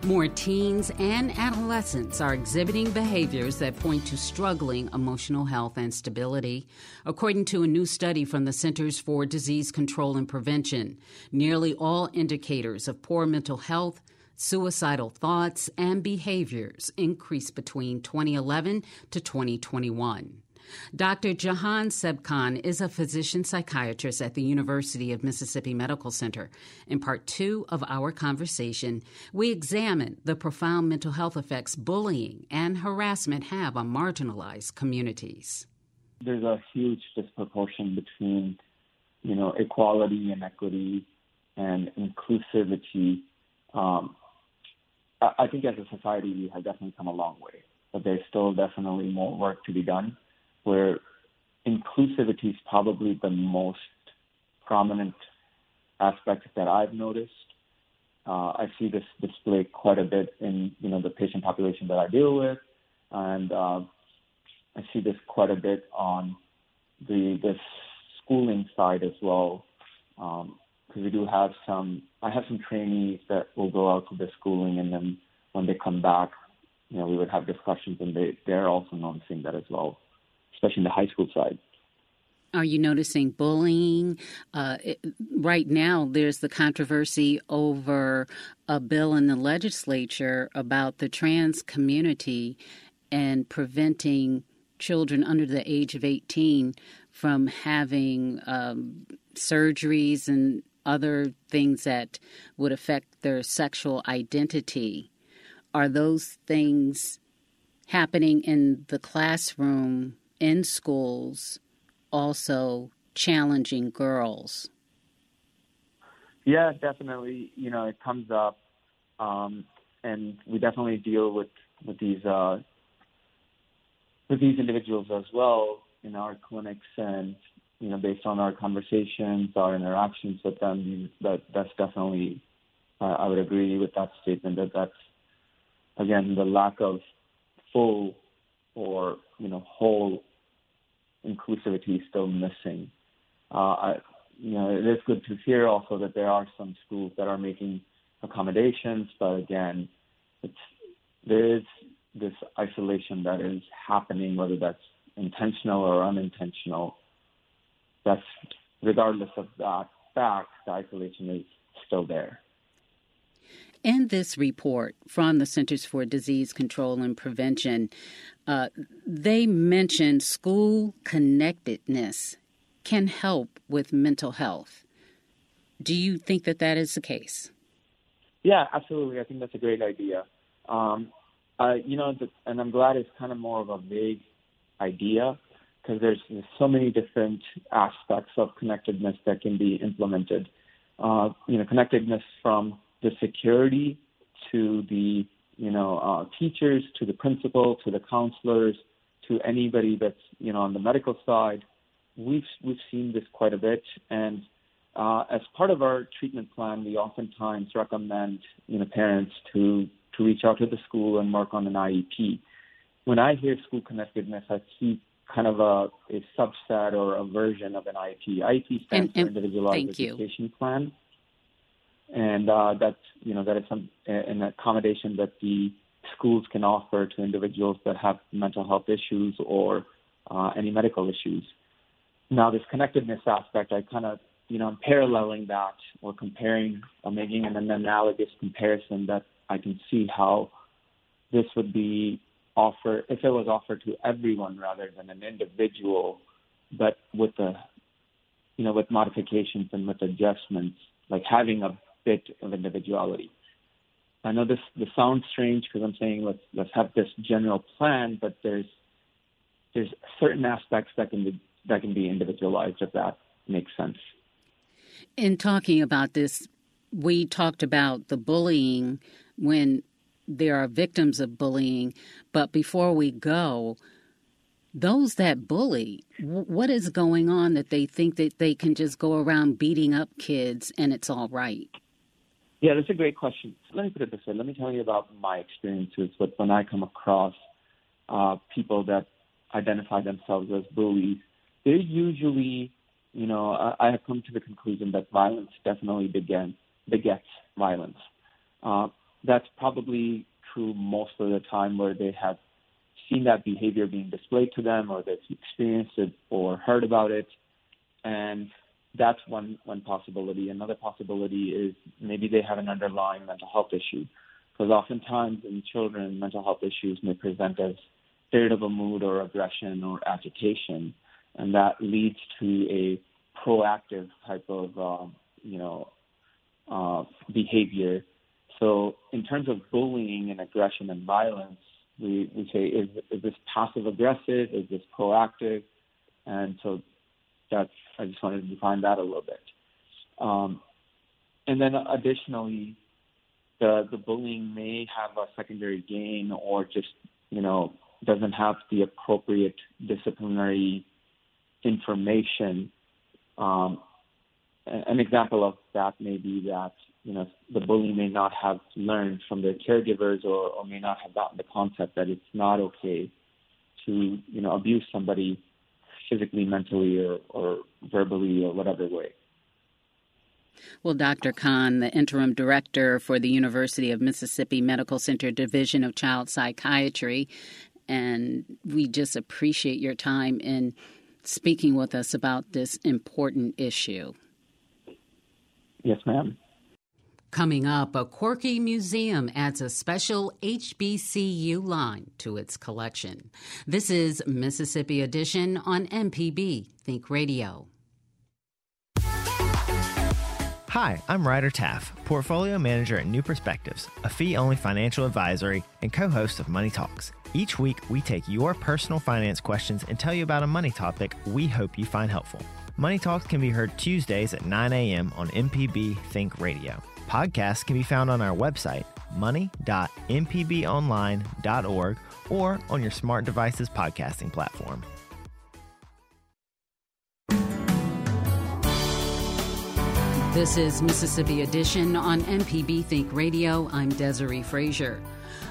More 0.06 0.28
teens 0.28 0.92
and 1.00 1.32
adolescents 1.38 2.20
are 2.20 2.34
exhibiting 2.34 2.92
behaviors 2.92 3.60
that 3.60 3.80
point 3.80 4.06
to 4.08 4.18
struggling 4.18 4.90
emotional 4.94 5.46
health 5.46 5.78
and 5.78 5.94
stability. 5.94 6.68
According 7.06 7.46
to 7.46 7.64
a 7.64 7.68
new 7.68 7.86
study 7.86 8.26
from 8.26 8.44
the 8.44 8.52
Centers 8.52 9.00
for 9.00 9.26
Disease 9.26 9.72
Control 9.72 10.18
and 10.18 10.28
Prevention, 10.28 10.98
nearly 11.32 11.74
all 11.76 12.10
indicators 12.12 12.90
of 12.90 13.02
poor 13.02 13.26
mental 13.26 13.56
health, 13.56 14.02
suicidal 14.36 15.10
thoughts, 15.10 15.70
and 15.78 16.04
behaviors 16.04 16.92
increased 16.98 17.56
between 17.56 18.02
2011 18.02 18.84
to 19.12 19.22
2021. 19.22 20.43
Dr. 20.96 21.34
Jahan 21.34 21.88
Sebkhan 21.90 22.64
is 22.64 22.82
a 22.82 22.90
physician 22.90 23.44
psychiatrist 23.44 24.22
at 24.22 24.34
the 24.34 24.42
University 24.42 25.12
of 25.12 25.24
Mississippi 25.24 25.74
Medical 25.74 26.12
Center. 26.12 26.50
In 26.88 27.00
part 27.00 27.26
two 27.28 27.66
of 27.70 27.84
our 27.88 28.12
conversation, 28.12 29.02
we 29.32 29.52
examine 29.52 30.18
the 30.24 30.36
profound 30.36 30.90
mental 30.90 31.12
health 31.12 31.38
effects 31.38 31.76
bullying 31.76 32.46
and 32.52 32.78
harassment 32.78 33.46
have 33.46 33.76
on 33.78 33.90
marginalized 33.90 34.76
communities. 34.76 35.68
There's 36.24 36.44
a 36.44 36.62
huge 36.74 37.02
disproportion 37.16 37.96
between, 37.96 38.58
you 39.24 39.36
know, 39.36 39.54
equality 39.58 40.32
and 40.32 40.44
equity 40.44 41.06
and 41.58 41.92
inclusivity. 41.98 43.22
Um, 43.74 44.16
I 45.22 45.48
think 45.48 45.66
as 45.66 45.76
a 45.78 45.96
society, 45.96 46.34
we 46.34 46.52
have 46.54 46.64
definitely 46.64 46.94
come 46.98 47.08
a 47.08 47.14
long 47.14 47.38
way, 47.40 47.64
but 47.92 48.04
there's 48.04 48.22
still 48.30 48.54
definitely 48.54 49.10
more 49.10 49.38
work 49.38 49.64
to 49.66 49.74
be 49.74 49.82
done 49.82 50.18
where 50.64 51.00
inclusivity 51.68 52.50
is 52.50 52.56
probably 52.70 53.20
the 53.22 53.30
most 53.30 53.78
prominent 54.66 55.16
aspect 56.00 56.48
that 56.56 56.68
I've 56.68 56.94
noticed. 56.94 57.32
Uh, 58.26 58.52
I 58.56 58.72
see 58.80 58.90
this 58.90 59.04
displayed 59.22 59.72
quite 59.72 60.00
a 60.00 60.04
bit 60.04 60.34
in 60.40 60.72
you 60.80 60.90
know 60.90 61.02
the 61.02 61.10
patient 61.10 61.44
population 61.44 61.88
that 61.90 61.98
I 61.98 62.08
deal 62.08 62.36
with, 62.38 62.58
and 63.12 63.52
uh, 63.52 63.82
I 64.78 64.82
see 64.94 65.02
this 65.02 65.16
quite 65.28 65.52
a 65.52 65.56
bit 65.56 65.86
on 65.94 66.36
the 67.08 67.38
the 67.42 67.56
schooling 68.24 68.70
side 68.76 69.04
as 69.04 69.14
well. 69.22 69.66
Because 70.16 70.48
um, 70.98 71.04
we 71.04 71.10
do 71.10 71.26
have 71.26 71.52
some, 71.66 72.04
I 72.22 72.30
have 72.30 72.44
some 72.48 72.60
trainees 72.70 73.20
that 73.28 73.48
will 73.58 73.72
go 73.72 73.92
out 73.92 74.08
to 74.10 74.16
the 74.16 74.30
schooling, 74.40 74.80
and 74.80 74.94
then 74.94 75.18
when 75.52 75.66
they 75.66 75.78
come 75.84 76.02
back, 76.02 76.30
you 76.90 77.00
know, 77.00 77.08
we 77.08 77.18
would 77.18 77.30
have 77.30 77.46
discussions, 77.46 77.98
and 78.00 78.16
they 78.16 78.38
they're 78.46 78.70
also 78.70 78.96
noticing 78.96 79.44
that 79.44 79.56
as 79.56 79.64
well 79.70 79.98
especially 80.64 80.82
in 80.82 80.84
the 80.86 80.90
high 80.90 81.08
school 81.08 81.28
side. 81.34 81.58
Are 82.54 82.64
you 82.64 82.78
noticing 82.78 83.32
bullying? 83.32 84.20
Uh, 84.54 84.78
it, 84.84 85.00
right 85.36 85.68
now, 85.68 86.08
there's 86.12 86.38
the 86.38 86.50
controversy 86.50 87.40
over 87.50 88.28
a 88.68 88.80
bill 88.80 89.16
in 89.16 89.26
the 89.28 89.36
legislature 89.36 90.50
about 90.54 91.00
the 91.00 91.10
trans 91.10 91.64
community 91.64 92.56
and 93.12 93.50
preventing 93.50 94.44
children 94.78 95.24
under 95.24 95.48
the 95.48 95.70
age 95.70 95.96
of 95.96 96.04
18 96.04 96.76
from 97.10 97.48
having 97.48 98.40
um, 98.46 99.08
surgeries 99.34 100.28
and 100.28 100.62
other 100.86 101.34
things 101.50 101.86
that 101.86 102.20
would 102.58 102.72
affect 102.72 103.22
their 103.22 103.42
sexual 103.42 104.04
identity. 104.08 105.10
Are 105.74 105.90
those 105.90 106.38
things 106.46 107.20
happening 107.88 108.42
in 108.44 108.86
the 108.90 109.00
classroom 109.00 110.18
in 110.44 110.62
schools 110.62 111.58
also 112.12 112.92
challenging 113.16 113.90
girls? 113.90 114.70
Yeah, 116.44 116.74
definitely. 116.74 117.54
You 117.56 117.72
know, 117.72 117.86
it 117.86 117.96
comes 118.04 118.30
up, 118.30 118.58
um, 119.22 119.64
and 120.04 120.38
we 120.46 120.60
definitely 120.60 120.98
deal 120.98 121.32
with 121.32 121.48
with 121.86 121.98
these 121.98 122.24
uh, 122.26 122.58
with 124.30 124.42
these 124.42 124.60
individuals 124.60 125.08
as 125.16 125.24
well 125.34 125.84
in 126.04 126.14
our 126.18 126.36
clinics, 126.36 126.92
and 126.98 127.38
you 127.80 127.90
know, 127.90 127.98
based 127.98 128.26
on 128.26 128.38
our 128.40 128.52
conversations, 128.52 129.52
our 129.56 129.78
interactions 129.78 130.42
with 130.44 130.60
them, 130.60 131.10
that 131.22 131.42
that's 131.54 131.70
definitely. 131.78 132.44
Uh, 133.00 133.16
I 133.24 133.28
would 133.28 133.40
agree 133.40 133.78
with 133.78 133.94
that 133.96 134.12
statement. 134.22 134.58
That 134.58 134.72
that's 134.76 134.92
again 135.96 136.36
the 136.36 136.44
lack 136.44 136.82
of 136.82 137.00
full 137.72 138.16
or 138.76 139.18
you 139.40 139.48
know 139.48 139.64
whole 139.66 140.24
inclusivity 141.26 141.96
is 141.96 142.02
still 142.10 142.28
missing. 142.28 142.92
Uh, 143.52 143.58
I, 143.58 143.94
you 144.38 144.52
know, 144.52 144.70
it 144.72 144.86
is 144.86 145.00
good 145.06 145.24
to 145.26 145.38
hear 145.46 145.68
also 145.68 145.98
that 146.00 146.16
there 146.16 146.30
are 146.30 146.48
some 146.58 146.76
schools 146.86 147.12
that 147.18 147.28
are 147.28 147.38
making 147.38 147.82
accommodations, 148.24 149.08
but 149.20 149.34
again, 149.36 149.88
it's 150.42 150.54
there 151.26 151.58
is 151.58 151.64
this 152.16 152.34
isolation 152.60 153.24
that 153.24 153.42
is 153.42 153.62
happening, 153.88 154.36
whether 154.36 154.58
that's 154.58 154.78
intentional 155.16 155.82
or 155.82 156.04
unintentional. 156.04 156.98
That's 158.06 158.22
regardless 158.82 159.30
of 159.38 159.48
that 159.58 159.90
fact, 160.14 160.50
the 160.66 160.74
isolation 160.74 161.30
is 161.30 161.44
still 161.88 162.06
there. 162.06 162.40
In 163.84 164.08
this 164.08 164.38
report 164.38 164.96
from 165.10 165.40
the 165.40 165.46
Centers 165.46 165.84
for 165.84 166.06
Disease 166.06 166.54
Control 166.54 167.02
and 167.02 167.18
Prevention, 167.18 167.90
uh, 168.48 168.70
they 169.06 169.46
mention 169.46 170.22
school 170.22 170.96
connectedness 171.04 172.38
can 172.86 173.08
help 173.08 173.60
with 173.68 173.92
mental 173.92 174.32
health. 174.32 174.86
Do 175.82 175.94
you 175.94 176.18
think 176.18 176.46
that 176.46 176.60
that 176.60 176.78
is 176.78 176.96
the 176.96 177.02
case? 177.02 177.52
Yeah, 178.44 178.68
absolutely. 178.72 179.20
I 179.20 179.26
think 179.26 179.42
that's 179.42 179.54
a 179.54 179.58
great 179.58 179.82
idea. 179.82 180.24
Um, 180.70 181.12
uh, 181.60 181.76
you 181.86 181.98
know, 181.98 182.14
the, 182.18 182.30
and 182.46 182.62
I'm 182.62 182.72
glad 182.72 182.96
it's 182.96 183.10
kind 183.20 183.34
of 183.34 183.38
more 183.38 183.60
of 183.60 183.70
a 183.70 183.78
vague 183.80 184.22
idea 184.80 185.38
because 185.82 186.00
there's, 186.00 186.22
there's, 186.30 186.46
so 186.58 186.70
many 186.70 186.90
different 186.90 187.42
aspects 187.74 188.32
of 188.38 188.56
connectedness 188.58 189.18
that 189.26 189.42
can 189.42 189.58
be 189.58 189.76
implemented. 189.76 190.48
Uh, 191.00 191.30
you 191.48 191.58
know, 191.58 191.66
connectedness 191.66 192.24
from 192.42 192.80
the 193.04 193.12
security 193.22 194.00
to 194.52 194.84
the 194.90 195.26
you 195.58 195.72
know 195.72 196.00
uh, 196.00 196.26
teachers 196.40 196.84
to 196.98 197.06
the 197.06 197.14
principal 197.14 197.78
to 197.84 197.92
the 197.92 198.02
counselors 198.10 198.76
to 199.28 199.40
anybody 199.46 199.98
that's 200.00 200.16
you 200.40 200.54
know 200.54 200.62
on 200.62 200.74
the 200.74 200.80
medical 200.80 201.16
side. 201.26 201.64
We've 202.18 202.44
we've 202.64 202.78
seen 202.90 203.12
this 203.14 203.24
quite 203.32 203.54
a 203.54 203.58
bit. 203.58 203.84
And 204.10 204.44
uh, 204.96 205.24
as 205.32 205.42
part 205.56 205.70
of 205.70 205.82
our 205.82 206.08
treatment 206.20 206.54
plan 206.56 206.84
we 206.84 206.98
oftentimes 206.98 207.70
recommend 207.76 208.40
you 208.68 208.80
know 208.80 208.86
parents 208.86 209.32
to 209.54 209.88
to 210.18 210.24
reach 210.24 210.42
out 210.44 210.60
to 210.60 210.66
the 210.66 210.78
school 210.88 211.20
and 211.20 211.34
work 211.34 211.54
on 211.54 211.66
an 211.68 211.74
IEP 211.74 212.40
when 213.06 213.20
I 213.20 213.36
hear 213.36 213.58
school 213.68 213.82
connectedness 213.82 214.44
I 214.50 214.62
see 214.80 215.02
kind 215.34 215.48
of 215.48 215.60
a, 215.60 215.90
a 216.16 216.24
subset 216.38 216.94
or 216.94 217.16
a 217.16 217.24
version 217.24 217.76
of 217.76 217.88
an 217.88 217.96
IEP 217.96 218.40
IEP 218.40 218.86
stands 218.86 218.92
and, 218.92 219.02
and, 219.02 219.14
for 219.14 219.20
individualized 219.28 219.90
education 219.90 220.46
you. 220.46 220.50
plan 220.50 220.92
and 222.14 222.50
uh, 222.50 222.76
that's 222.80 222.96
you 223.22 223.34
know 223.34 223.44
that 223.44 223.58
is 223.58 223.64
some 223.68 223.90
an 224.06 224.44
accommodation 224.44 225.16
that 225.18 225.34
the 225.42 225.72
schools 226.16 226.46
can 226.52 226.64
offer 226.64 227.08
to 227.08 227.24
individuals 227.24 227.78
that 227.86 227.98
have 227.98 228.18
mental 228.32 228.68
health 228.68 228.86
issues 228.88 229.36
or 229.46 229.86
uh, 230.30 230.52
any 230.56 230.70
medical 230.70 231.10
issues. 231.10 231.44
Now, 232.30 232.52
this 232.52 232.62
connectedness 232.70 233.22
aspect, 233.26 233.72
I 233.72 233.82
kind 233.82 234.06
of 234.06 234.20
you 234.48 234.60
know 234.60 234.68
I'm 234.68 234.78
paralleling 234.88 235.48
that 235.48 235.76
or 236.02 236.14
comparing 236.14 236.82
or 237.04 237.12
making 237.12 237.46
an 237.46 237.56
analogous 237.56 238.30
comparison 238.40 239.08
that 239.08 239.24
I 239.50 239.58
can 239.58 239.80
see 239.90 240.08
how 240.16 240.52
this 241.32 241.46
would 241.56 241.74
be 241.74 242.22
offered 242.56 243.06
if 243.10 243.24
it 243.24 243.30
was 243.30 243.48
offered 243.48 243.82
to 243.86 243.96
everyone 244.06 244.60
rather 244.60 244.90
than 244.96 245.10
an 245.10 245.24
individual, 245.24 246.20
but 246.78 246.98
with 247.16 247.32
the 247.38 247.54
you 248.58 248.66
know 248.66 248.74
with 248.74 248.92
modifications 248.92 249.70
and 249.72 249.88
with 249.88 250.00
adjustments, 250.04 250.78
like 251.10 251.24
having 251.28 251.64
a 251.64 251.76
bit 252.06 252.24
of 252.42 252.54
individuality. 252.54 253.32
I 254.24 254.32
know 254.32 254.46
this 254.46 254.60
this 254.78 254.90
sounds 254.96 255.24
strange 255.32 255.66
because 255.72 255.86
I'm 255.86 255.96
saying 256.00 256.24
let's 256.24 256.40
let's 256.54 256.70
have 256.74 256.92
this 256.96 257.08
general 257.22 257.64
plan, 257.78 258.18
but 258.22 258.38
there's 258.44 258.66
there's 259.74 259.94
certain 260.20 260.46
aspects 260.46 260.92
that 260.98 261.10
can 261.10 261.24
be 261.24 261.42
that 261.68 261.82
can 261.82 261.94
be 261.94 262.10
individualized 262.10 262.78
if 262.82 262.92
that 262.94 263.18
makes 263.48 263.72
sense. 263.76 263.98
In 265.18 265.38
talking 265.38 265.82
about 265.82 266.14
this, 266.14 266.48
we 266.92 267.26
talked 267.26 267.64
about 267.64 268.08
the 268.08 268.18
bullying 268.18 269.00
when 269.38 269.84
there 270.28 270.56
are 270.56 270.68
victims 270.68 271.20
of 271.20 271.38
bullying, 271.38 271.94
but 272.32 272.52
before 272.52 272.94
we 272.94 273.12
go, 273.12 273.76
those 274.74 275.16
that 275.16 275.48
bully, 275.48 276.04
what 276.20 276.70
is 276.70 276.90
going 276.90 277.30
on 277.30 277.54
that 277.54 277.70
they 277.70 277.86
think 277.86 278.16
that 278.16 278.40
they 278.40 278.56
can 278.56 278.74
just 278.74 278.98
go 278.98 279.20
around 279.20 279.60
beating 279.60 279.94
up 279.94 280.10
kids 280.18 280.72
and 280.78 280.94
it's 280.94 281.10
all 281.10 281.28
right? 281.28 281.70
Yeah, 282.64 282.76
that's 282.76 282.90
a 282.90 282.94
great 282.94 283.18
question. 283.18 283.54
Let 283.74 283.84
me 283.84 283.90
put 283.90 284.04
it 284.04 284.12
this 284.12 284.22
way. 284.26 284.34
Let 284.36 284.46
me 284.46 284.54
tell 284.54 284.72
you 284.72 284.80
about 284.80 285.10
my 285.20 285.40
experiences 285.40 286.12
with 286.18 286.30
when 286.38 286.50
I 286.50 286.64
come 286.64 286.82
across 286.82 287.34
uh, 288.08 288.38
people 288.56 288.86
that 288.86 289.08
identify 289.54 290.02
themselves 290.02 290.50
as 290.56 290.64
bullies. 290.74 291.18
They're 291.66 291.76
usually, 291.76 292.72
you 293.12 293.28
know, 293.28 293.52
I, 293.52 293.76
I 293.82 293.92
have 293.92 294.00
come 294.08 294.24
to 294.28 294.34
the 294.34 294.40
conclusion 294.40 294.94
that 294.94 295.12
violence 295.12 295.50
definitely 295.66 296.08
begins, 296.08 296.54
begets 296.88 297.26
violence. 297.58 297.98
Uh, 298.64 298.88
that's 299.26 299.46
probably 299.58 300.26
true 300.54 300.74
most 300.74 301.12
of 301.20 301.32
the 301.32 301.42
time 301.52 301.78
where 301.78 301.94
they 301.94 302.16
have 302.18 302.38
seen 303.10 303.26
that 303.26 303.44
behavior 303.44 303.88
being 303.88 304.10
displayed 304.10 304.52
to 304.56 304.62
them 304.62 304.90
or 304.90 305.04
they've 305.06 305.18
experienced 305.30 305.98
it 305.98 306.14
or 306.30 306.56
heard 306.56 306.86
about 306.86 307.12
it. 307.12 307.28
And 308.06 308.48
that's 308.98 309.20
one, 309.28 309.58
one 309.66 309.82
possibility. 309.82 310.50
Another 310.50 310.76
possibility 310.76 311.50
is 311.50 311.76
maybe 312.00 312.28
they 312.28 312.42
have 312.48 312.58
an 312.58 312.70
underlying 312.70 313.26
mental 313.26 313.48
health 313.52 313.70
issue. 313.72 314.06
Because 314.52 314.72
oftentimes 314.72 315.40
in 315.44 315.64
children, 315.72 316.20
mental 316.20 316.44
health 316.44 316.60
issues 316.62 317.00
may 317.02 317.14
present 317.14 317.60
as 317.60 317.76
irritable 318.32 318.70
mood 318.70 319.04
or 319.04 319.22
aggression 319.22 319.84
or 319.84 320.00
agitation. 320.08 320.94
And 321.36 321.56
that 321.56 321.76
leads 321.80 322.18
to 322.40 322.68
a 322.70 323.02
proactive 323.44 324.10
type 324.28 324.46
of, 324.48 324.78
uh, 324.78 325.06
you 325.42 325.58
know, 325.58 325.90
uh, 326.72 327.04
behavior. 327.34 328.06
So 328.60 328.96
in 329.12 329.24
terms 329.24 329.50
of 329.50 329.58
bullying 329.72 330.30
and 330.30 330.40
aggression 330.40 330.92
and 330.92 331.06
violence, 331.06 331.58
we, 332.00 332.30
we 332.36 332.50
say, 332.54 332.66
is, 332.66 332.90
is 333.10 333.22
this 333.24 333.34
passive 333.52 333.88
aggressive? 333.88 334.50
Is 334.54 334.70
this 334.70 334.82
proactive? 334.98 335.64
And 336.26 336.60
so 336.62 336.82
that's, 337.54 337.70
I 338.00 338.06
just 338.06 338.22
wanted 338.24 338.42
to 338.42 338.48
define 338.48 338.82
that 338.82 338.98
a 338.98 339.02
little 339.02 339.22
bit. 339.22 339.40
Um, 340.20 340.62
and 341.48 341.62
then 341.62 341.76
additionally, 341.76 342.76
the, 343.60 343.88
the 343.90 343.98
bullying 343.98 344.54
may 344.54 344.88
have 344.96 345.18
a 345.18 345.26
secondary 345.36 345.84
gain 345.88 346.32
or 346.32 346.64
just, 346.66 346.88
you 347.30 347.42
know, 347.42 347.74
doesn't 348.04 348.34
have 348.34 348.56
the 348.70 348.82
appropriate 348.82 349.56
disciplinary 349.86 350.86
information. 351.64 352.72
Um, 353.38 353.80
an 354.66 355.00
example 355.00 355.48
of 355.48 355.56
that 355.74 355.94
may 356.00 356.18
be 356.18 356.46
that 356.48 356.74
you 357.04 357.14
know, 357.14 357.28
the 357.54 357.60
bully 357.60 357.92
may 357.92 358.08
not 358.08 358.32
have 358.42 358.60
learned 358.76 359.22
from 359.28 359.42
their 359.42 359.54
caregivers 359.54 360.24
or, 360.24 360.50
or 360.50 360.66
may 360.66 360.80
not 360.80 360.98
have 361.04 361.14
gotten 361.14 361.38
the 361.38 361.44
concept 361.52 361.96
that 361.96 362.08
it's 362.08 362.22
not 362.34 362.60
okay 362.60 363.12
to, 363.86 364.18
you 364.26 364.42
know, 364.42 364.56
abuse 364.56 364.86
somebody 364.92 365.42
physically, 366.10 366.46
mentally, 366.46 367.04
or, 367.04 367.20
or 367.30 367.60
verbally, 367.92 368.44
or 368.44 368.54
whatever 368.54 368.88
way. 368.88 369.14
Well, 370.84 370.94
Dr. 370.94 371.32
Khan, 371.32 371.80
the 371.80 371.92
interim 371.92 372.34
director 372.34 373.00
for 373.00 373.20
the 373.20 373.30
University 373.30 373.92
of 373.92 374.02
Mississippi 374.02 374.62
Medical 374.62 375.00
Center 375.00 375.32
Division 375.32 375.84
of 375.84 375.96
Child 375.96 376.30
Psychiatry, 376.30 377.28
and 377.88 378.46
we 378.64 378.88
just 378.88 379.16
appreciate 379.16 379.80
your 379.80 379.96
time 379.96 380.40
in 380.40 380.74
speaking 381.24 381.76
with 381.76 381.96
us 381.96 382.14
about 382.14 382.52
this 382.52 382.78
important 382.84 383.56
issue. 383.58 384.14
Yes, 385.84 386.00
ma'am. 386.06 386.38
Coming 387.34 387.66
up, 387.66 387.96
a 387.96 388.06
quirky 388.06 388.60
museum 388.60 389.28
adds 389.34 389.60
a 389.60 389.68
special 389.68 390.32
HBCU 390.44 391.66
line 391.66 392.12
to 392.20 392.38
its 392.38 392.58
collection. 392.58 393.32
This 393.66 393.90
is 393.90 394.22
Mississippi 394.28 395.02
Edition 395.02 395.58
on 395.58 395.88
MPB 395.88 396.68
Think 396.86 397.10
Radio. 397.10 397.66
Hi, 399.00 401.02
I'm 401.08 401.28
Ryder 401.28 401.50
Taff, 401.50 401.92
Portfolio 402.06 402.60
Manager 402.60 403.00
at 403.00 403.08
New 403.08 403.24
Perspectives, 403.24 403.90
a 404.04 404.10
fee 404.10 404.38
only 404.38 404.56
financial 404.56 405.04
advisory 405.04 405.64
and 405.82 405.92
co 405.92 406.10
host 406.10 406.40
of 406.40 406.50
Money 406.50 406.70
Talks. 406.70 407.14
Each 407.34 407.58
week, 407.58 407.80
we 407.90 408.02
take 408.02 408.28
your 408.28 408.54
personal 408.54 409.00
finance 409.00 409.42
questions 409.42 409.84
and 409.90 410.00
tell 410.00 410.14
you 410.14 410.22
about 410.22 410.44
a 410.44 410.48
money 410.48 410.70
topic 410.70 411.16
we 411.26 411.48
hope 411.48 411.80
you 411.80 411.86
find 411.86 412.12
helpful. 412.12 412.42
Money 412.78 413.00
Talks 413.00 413.26
can 413.26 413.42
be 413.42 413.50
heard 413.50 413.76
Tuesdays 413.80 414.36
at 414.36 414.46
9 414.46 414.72
a.m. 414.72 415.12
on 415.16 415.30
MPB 415.30 415.98
Think 416.10 416.40
Radio. 416.40 416.80
Podcasts 417.08 417.66
can 417.66 417.76
be 417.76 417.84
found 417.84 418.10
on 418.10 418.22
our 418.22 418.36
website, 418.36 418.86
money.mpbonline.org, 419.16 421.98
or 422.30 422.60
on 422.70 422.82
your 422.82 422.92
smart 422.92 423.26
devices 423.26 423.68
podcasting 423.70 424.32
platform. 424.32 424.82
This 430.34 430.58
is 430.58 430.82
Mississippi 430.82 431.44
Edition 431.44 431.96
on 431.96 432.22
MPB 432.22 432.86
Think 432.86 433.14
Radio. 433.14 433.70
I'm 433.72 433.92
Desare 433.92 434.44
Frazier. 434.44 435.00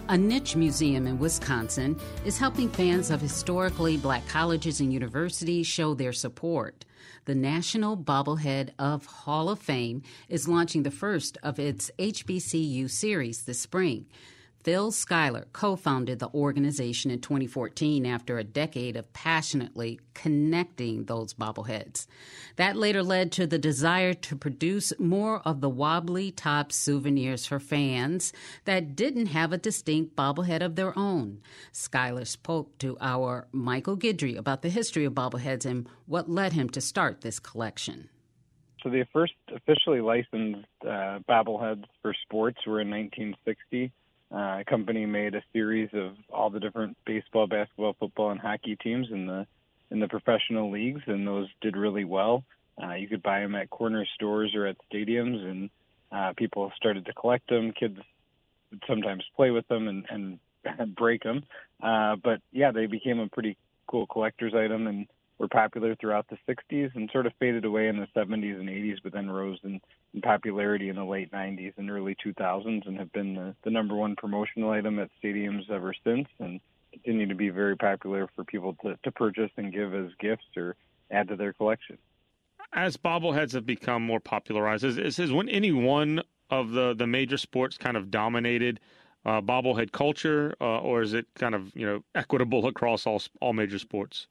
A 0.09 0.19
niche 0.19 0.57
museum 0.57 1.07
in 1.07 1.21
Wisconsin 1.21 1.97
is 2.25 2.37
helping 2.37 2.69
fans 2.69 3.13
of 3.13 3.21
historically 3.21 3.97
black 3.97 4.27
colleges 4.27 4.81
and 4.81 4.93
universities 4.93 5.69
show 5.69 5.95
their 5.95 6.13
support 6.13 6.85
the 7.25 7.35
National 7.35 7.97
Bobblehead 7.97 8.71
of 8.79 9.07
Hall 9.07 9.49
of 9.49 9.59
Fame 9.59 10.03
is 10.29 10.49
launching 10.49 10.83
the 10.83 10.91
first 10.91 11.39
of 11.43 11.59
its 11.59 11.91
HBCU 11.99 12.91
series 12.91 13.43
this 13.45 13.61
spring. 13.61 14.07
Phil 14.63 14.93
Sklar 14.93 15.47
co 15.53 15.75
founded 15.75 16.21
the 16.21 16.29
organization 16.29 17.11
in 17.11 17.21
2014 17.21 18.07
after 18.07 18.39
a 18.39 18.45
decade 18.45 18.95
of 18.95 19.13
passionately 19.13 19.99
connecting 20.15 21.05
those 21.05 21.35
bobbleheads. 21.35 22.07
That 22.57 22.77
later 22.77 23.03
led 23.03 23.33
to 23.33 23.47
the 23.47 23.59
desire 23.59 24.15
to 24.15 24.37
produce 24.37 24.93
more 25.01 25.41
of 25.45 25.61
the 25.61 25.69
wobbly 25.69 26.31
top 26.31 26.71
souvenirs 26.71 27.45
for 27.45 27.59
fans 27.59 28.33
that 28.65 28.95
didn't 28.95 29.27
have 29.27 29.53
a 29.53 29.59
distinct 29.59 30.15
bobblehead 30.15 30.63
of 30.63 30.77
their 30.77 30.97
own. 30.97 31.41
Schuyler 31.73 32.25
spoke 32.25 32.79
to 32.79 32.97
our 33.01 33.49
Michael 33.51 33.97
Guidry 33.97 34.37
about 34.37 34.63
the 34.63 34.69
history 34.69 35.05
of 35.05 35.15
bobbleheads 35.15 35.67
and 35.67 35.89
what 36.07 36.31
led 36.31 36.53
him 36.53 36.69
to 36.71 36.81
start 36.81 37.23
this 37.23 37.41
collection. 37.41 38.11
So 38.83 38.91
the 38.91 39.07
first 39.13 39.35
officially 39.55 40.01
licensed 40.01 40.67
uh, 40.83 41.19
bobbleheads 41.29 41.85
for 42.01 42.15
sports 42.25 42.59
were 42.67 42.81
in 42.81 42.91
1960 42.91 43.93
uh, 44.35 44.63
company 44.69 45.07
made 45.07 45.35
a 45.35 45.43
series 45.53 45.91
of 45.93 46.13
all 46.33 46.51
the 46.51 46.61
different 46.61 46.97
baseball, 47.05 47.47
basketball, 47.47 47.95
football, 47.99 48.31
and 48.31 48.41
hockey 48.41 48.77
teams 48.77 49.09
in 49.11 49.27
the 49.27 49.47
in 49.91 50.01
the 50.01 50.09
professional 50.09 50.71
leagues, 50.71 51.03
and 51.07 51.27
those 51.27 51.49
did 51.61 51.77
really 51.77 52.05
well. 52.05 52.45
Uh, 52.83 52.95
you 52.95 53.07
could 53.07 53.23
buy 53.23 53.41
them 53.41 53.55
at 53.55 53.69
corner 53.69 54.07
stores 54.15 54.55
or 54.55 54.67
at 54.67 54.77
stadiums, 54.91 55.45
and 55.45 55.71
uh, 56.11 56.33
people 56.35 56.73
started 56.77 57.05
to 57.05 57.13
collect 57.13 57.47
them. 57.51 57.73
Kids 57.79 57.99
would 58.71 58.83
sometimes 58.89 59.23
play 59.37 59.51
with 59.51 59.69
them 59.69 59.89
and, 59.89 60.07
and 60.09 60.95
break 60.97 61.23
them, 61.23 61.45
uh, 61.83 62.17
but 62.17 62.41
yeah, 62.53 62.73
they 62.73 62.87
became 62.87 63.19
a 63.19 63.29
pretty 63.29 63.59
cool 63.87 64.07
collector's 64.07 64.55
item, 64.55 64.87
and 64.87 65.07
were 65.43 65.49
popular 65.49 65.97
throughout 65.97 66.27
the 66.29 66.39
60s 66.49 66.95
and 66.95 67.11
sort 67.13 67.27
of 67.27 67.33
faded 67.41 67.65
away 67.65 67.89
in 67.89 67.97
the 67.97 68.07
70s 68.17 68.61
and 68.61 68.69
80s, 68.69 68.99
but 69.03 69.13
then 69.13 69.29
rose 69.29 69.59
in, 69.65 69.81
in 70.15 70.21
popularity 70.23 70.89
in 70.89 70.95
the 70.95 71.05
late 71.05 71.33
90s 71.33 71.75
and 71.77 71.91
early 71.91 72.17
2000s 72.25 72.87
and 72.87 72.97
have 72.97 73.13
been 73.13 73.35
the, 73.35 73.55
the 73.65 73.71
number 73.71 73.97
one 73.97 74.15
promotional 74.15 74.71
item 74.71 75.01
at 75.01 75.11
stadiums 75.23 75.69
ever 75.69 75.93
since 76.05 76.29
and 76.39 76.61
continue 76.93 77.27
to 77.27 77.35
be 77.35 77.49
very 77.49 77.77
popular 77.77 78.29
for 78.37 78.45
people 78.45 78.77
to, 78.83 78.97
to 79.03 79.11
purchase 79.11 79.51
and 79.57 79.73
give 79.73 79.93
as 79.93 80.11
gifts 80.21 80.47
or 80.57 80.77
add 81.11 81.27
to 81.27 81.35
their 81.35 81.53
collection. 81.53 81.99
As 82.73 82.97
bobbleheads 82.97 83.53
have 83.53 83.67
become 83.67 84.03
more 84.03 84.21
popularized, 84.21 84.85
is, 84.85 84.97
is, 84.97 85.19
is 85.19 85.33
when 85.33 85.49
any 85.49 85.73
one 85.73 86.23
of 86.51 86.71
the, 86.71 86.95
the 86.95 87.07
major 87.07 87.37
sports 87.37 87.77
kind 87.77 87.97
of 87.97 88.13
dominated 88.13 88.79
uh, 89.27 89.41
bobblehead 89.41 89.91
culture, 89.91 90.55
uh, 90.61 90.79
or 90.79 91.03
is 91.03 91.15
it 91.15 91.27
kind 91.35 91.55
of 91.55 91.75
you 91.77 91.87
know 91.87 92.03
equitable 92.15 92.67
across 92.67 93.07
all 93.07 93.23
all 93.41 93.53
major 93.53 93.79
sports? 93.79 94.27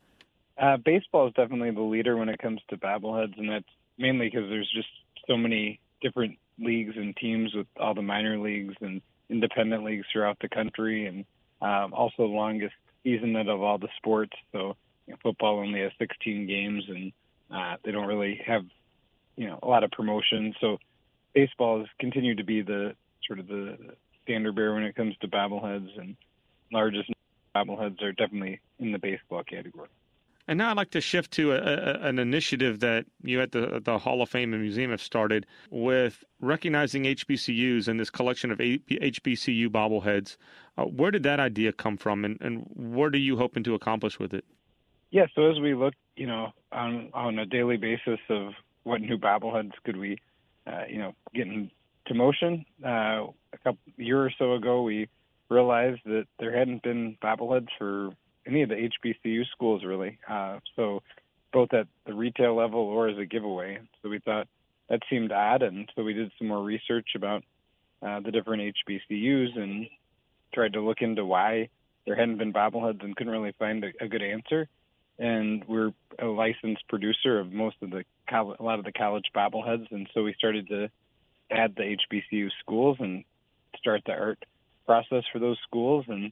Uh, 0.62 0.78
baseball 0.78 1.28
is 1.28 1.34
definitely 1.34 1.71
the 1.71 1.82
leader 1.82 2.15
when 2.15 2.30
it 2.30 2.39
comes 2.39 2.62
to 2.69 2.78
bobbleheads, 2.78 3.38
and 3.38 3.50
that's 3.50 3.65
mainly 3.97 4.28
because 4.28 4.47
there's 4.47 4.71
just 4.71 4.88
so 5.28 5.36
many 5.36 5.80
different 6.02 6.38
leagues 6.60 6.93
and 6.95 7.17
teams 7.17 7.52
with 7.56 7.65
all 7.80 7.95
the 7.95 8.02
minor 8.02 8.38
leagues 8.38 8.76
and 8.80 9.02
independent 9.30 9.84
leagues 9.84 10.06
throughout 10.12 10.38
the 10.39 10.50
country, 10.50 11.08
and 11.08 11.26
um, 11.63 11.93
also 11.93 12.13
the 12.19 12.24
longest 12.26 12.76
season 13.04 13.36
of 13.36 13.62
all 13.62 13.80
the 13.80 13.88
sports. 13.97 14.34
So 14.52 14.76
you 15.08 15.13
know, 15.13 15.17
football 15.24 15.60
only 15.60 15.82
has 15.82 15.91
16 15.97 16.45
games, 16.45 16.84
and 16.88 17.12
uh, 17.52 17.78
they 17.84 17.91
don't 17.91 18.08
really 18.08 18.39
have 18.45 18.63
you 19.38 19.47
know 19.47 19.58
a 19.63 19.67
lot 19.67 19.84
of 19.84 19.89
promotion. 19.89 20.54
So 20.62 20.78
baseball 21.34 21.80
has 21.80 21.88
continued 22.00 22.38
to 22.38 22.43
be 22.43 22.62
the 22.62 22.93
sort 23.26 23.39
of 23.39 23.47
the 23.47 23.78
standard 24.24 24.54
bearer 24.54 24.76
when 24.76 24.84
it 24.84 24.95
comes 24.95 25.15
to 25.21 25.28
bobbleheads, 25.28 26.00
and 26.00 26.15
largest 26.71 27.10
bobbleheads 27.56 28.04
are 28.04 28.12
definitely 28.12 28.60
in 28.78 28.91
the 28.91 29.00
baseball 29.00 29.43
category. 29.43 29.89
And 30.48 30.58
now 30.58 30.72
I'd 30.72 30.78
like 30.78 30.92
to 30.92 31.02
shift 31.02 31.32
to 31.32 31.54
a, 31.54 31.58
a, 31.58 32.08
an 32.08 32.20
initiative 32.20 32.80
that 32.80 33.06
you 33.24 33.42
at 33.42 33.52
the, 33.52 33.82
the 33.84 33.98
Hall 33.98 34.22
of 34.22 34.30
Fame 34.30 34.54
and 34.54 34.62
Museum 34.62 34.92
have 34.92 35.02
started 35.02 35.46
with 35.70 36.24
recognizing 36.40 37.04
HBCUs 37.04 37.88
and 37.88 38.00
this 38.00 38.10
collection 38.10 38.52
of 38.52 38.58
HBCU 38.58 39.68
bobbleheads. 39.68 40.38
Uh, 40.78 40.86
where 40.86 41.12
did 41.12 41.24
that 41.24 41.40
idea 41.40 41.72
come 41.72 41.98
from, 41.98 42.24
and, 42.24 42.40
and 42.42 42.66
what 42.74 43.14
are 43.14 43.20
you 43.20 43.38
hoping 43.38 43.64
to 43.64 43.76
accomplish 43.76 44.20
with 44.20 44.34
it? 44.34 44.46
Yeah, 45.12 45.26
so 45.36 45.52
as 45.52 45.60
we 45.60 45.74
look, 45.74 45.94
you 46.16 46.28
know, 46.28 46.54
on 46.72 47.10
on 47.14 47.38
a 47.40 47.46
daily 47.46 47.78
basis 47.78 48.20
of 48.30 48.54
what 48.84 49.02
new 49.02 49.18
bobbleheads 49.18 49.74
could 49.84 49.98
we, 49.98 50.18
uh, 50.66 50.84
you 50.90 51.00
know, 51.00 51.14
get 51.36 51.48
into 51.48 51.70
motion. 52.14 52.66
Uh, 52.84 53.28
a 53.54 53.58
couple 53.64 53.80
year 53.98 54.24
or 54.24 54.32
so 54.40 54.54
ago, 54.54 54.82
we 54.84 55.10
realized 55.50 56.02
that 56.06 56.26
there 56.40 56.58
hadn't 56.58 56.82
been 56.82 57.18
bobbleheads 57.22 57.68
for 57.78 58.12
any 58.48 58.64
of 58.64 58.70
the 58.70 58.90
HBCU 59.06 59.44
schools 59.52 59.84
really. 59.84 60.18
Uh, 60.30 60.60
so 60.76 61.02
both 61.54 61.74
at 61.74 61.88
the 62.06 62.14
retail 62.14 62.56
level 62.56 62.80
or 62.80 63.10
as 63.10 63.18
a 63.18 63.26
giveaway. 63.26 63.80
So 64.02 64.10
we 64.10 64.20
thought 64.20 64.48
that 64.90 65.02
seemed 65.10 65.32
odd, 65.32 65.62
and 65.62 65.90
so 65.96 66.04
we 66.04 66.14
did 66.14 66.32
some 66.38 66.48
more 66.48 66.64
research 66.64 67.10
about 67.16 67.44
uh, 68.02 68.20
the 68.20 68.32
different 68.32 68.76
HBCUs 68.90 69.58
and 69.58 69.88
tried 70.54 70.74
to 70.74 70.82
look 70.82 71.02
into 71.02 71.26
why 71.26 71.70
there 72.06 72.16
hadn't 72.16 72.38
been 72.38 72.54
bobbleheads 72.54 73.04
and 73.04 73.16
couldn't 73.16 73.32
really 73.32 73.54
find 73.60 73.84
a, 73.84 73.92
a 74.02 74.08
good 74.08 74.24
answer. 74.24 74.68
And 75.20 75.64
we're 75.68 75.92
a 76.20 76.26
licensed 76.26 76.88
producer 76.90 77.40
of 77.40 77.52
most 77.52 77.76
of 77.82 77.92
the 77.92 78.04
a 78.34 78.64
lot 78.64 78.80
of 78.80 78.86
the 78.86 78.94
college 78.94 79.26
bobbleheads, 79.36 79.92
and 79.92 80.10
so 80.14 80.24
we 80.24 80.34
started 80.34 80.68
to 80.70 80.90
add 81.52 81.76
the 81.76 81.98
HBCU 82.12 82.50
schools 82.62 82.98
and 83.00 83.26
start 83.78 84.04
the 84.06 84.14
art 84.14 84.44
process 84.86 85.24
for 85.32 85.40
those 85.40 85.58
schools. 85.68 86.06
And 86.08 86.32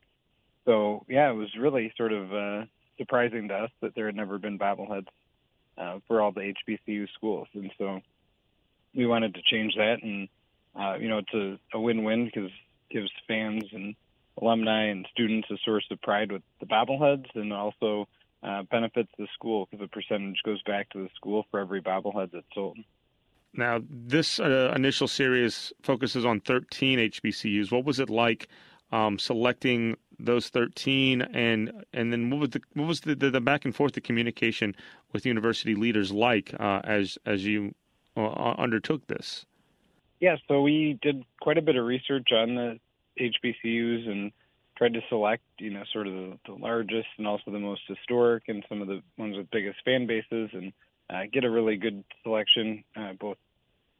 so, 0.69 1.03
yeah, 1.09 1.31
it 1.31 1.33
was 1.33 1.49
really 1.57 1.91
sort 1.97 2.13
of 2.13 2.31
uh, 2.31 2.65
surprising 2.99 3.47
to 3.47 3.55
us 3.55 3.71
that 3.81 3.95
there 3.95 4.05
had 4.05 4.15
never 4.15 4.37
been 4.37 4.59
bobbleheads 4.59 5.07
uh, 5.79 5.97
for 6.07 6.21
all 6.21 6.31
the 6.31 6.53
HBCU 6.67 7.07
schools. 7.15 7.47
And 7.55 7.71
so 7.79 8.01
we 8.93 9.07
wanted 9.07 9.33
to 9.33 9.41
change 9.41 9.73
that. 9.77 10.03
And, 10.03 10.29
uh, 10.79 10.97
you 10.99 11.09
know, 11.09 11.17
it's 11.17 11.33
a, 11.33 11.57
a 11.75 11.81
win-win 11.81 12.25
because 12.25 12.51
gives 12.91 13.09
fans 13.27 13.63
and 13.71 13.95
alumni 14.39 14.85
and 14.85 15.07
students 15.11 15.49
a 15.49 15.57
source 15.65 15.85
of 15.89 15.99
pride 16.03 16.31
with 16.31 16.43
the 16.59 16.67
bobbleheads 16.67 17.25
and 17.33 17.51
also 17.51 18.07
uh, 18.43 18.61
benefits 18.69 19.09
the 19.17 19.27
school 19.33 19.67
because 19.71 19.83
the 19.83 19.87
percentage 19.87 20.41
goes 20.45 20.61
back 20.63 20.89
to 20.91 20.99
the 20.99 21.09
school 21.15 21.47
for 21.49 21.59
every 21.59 21.81
bobblehead 21.81 22.31
that's 22.31 22.45
sold. 22.53 22.77
Now, 23.53 23.81
this 23.89 24.39
uh, 24.39 24.71
initial 24.75 25.07
series 25.07 25.73
focuses 25.81 26.25
on 26.25 26.41
13 26.41 26.99
HBCUs. 26.99 27.71
What 27.71 27.85
was 27.85 27.99
it 27.99 28.09
like 28.11 28.47
um, 28.91 29.17
selecting 29.17 29.97
those 30.19 30.49
13, 30.49 31.21
and 31.21 31.85
and 31.93 32.11
then 32.11 32.29
what 32.29 32.39
was 32.39 32.49
the 32.51 32.61
what 32.73 32.87
was 32.87 33.01
the, 33.01 33.15
the, 33.15 33.29
the 33.29 33.41
back 33.41 33.65
and 33.65 33.75
forth, 33.75 33.93
the 33.93 34.01
communication 34.01 34.75
with 35.13 35.25
university 35.25 35.75
leaders 35.75 36.11
like 36.11 36.53
uh, 36.59 36.81
as 36.83 37.17
as 37.25 37.45
you 37.45 37.73
uh, 38.17 38.55
undertook 38.57 39.07
this? 39.07 39.45
Yeah, 40.19 40.35
so 40.47 40.61
we 40.61 40.99
did 41.01 41.23
quite 41.41 41.57
a 41.57 41.61
bit 41.61 41.77
of 41.77 41.85
research 41.85 42.27
on 42.33 42.55
the 42.55 42.79
HBCUs 43.19 44.09
and 44.09 44.31
tried 44.77 44.93
to 44.93 45.01
select, 45.07 45.43
you 45.59 45.69
know, 45.69 45.83
sort 45.93 46.07
of 46.07 46.13
the, 46.13 46.39
the 46.45 46.53
largest 46.53 47.07
and 47.17 47.27
also 47.27 47.51
the 47.51 47.59
most 47.59 47.81
historic 47.87 48.43
and 48.47 48.65
some 48.67 48.81
of 48.81 48.87
the 48.87 49.01
ones 49.17 49.37
with 49.37 49.49
biggest 49.51 49.77
fan 49.85 50.07
bases 50.07 50.49
and 50.53 50.73
uh, 51.09 51.21
get 51.31 51.43
a 51.43 51.49
really 51.49 51.77
good 51.77 52.03
selection, 52.23 52.83
uh, 52.95 53.13
both 53.19 53.37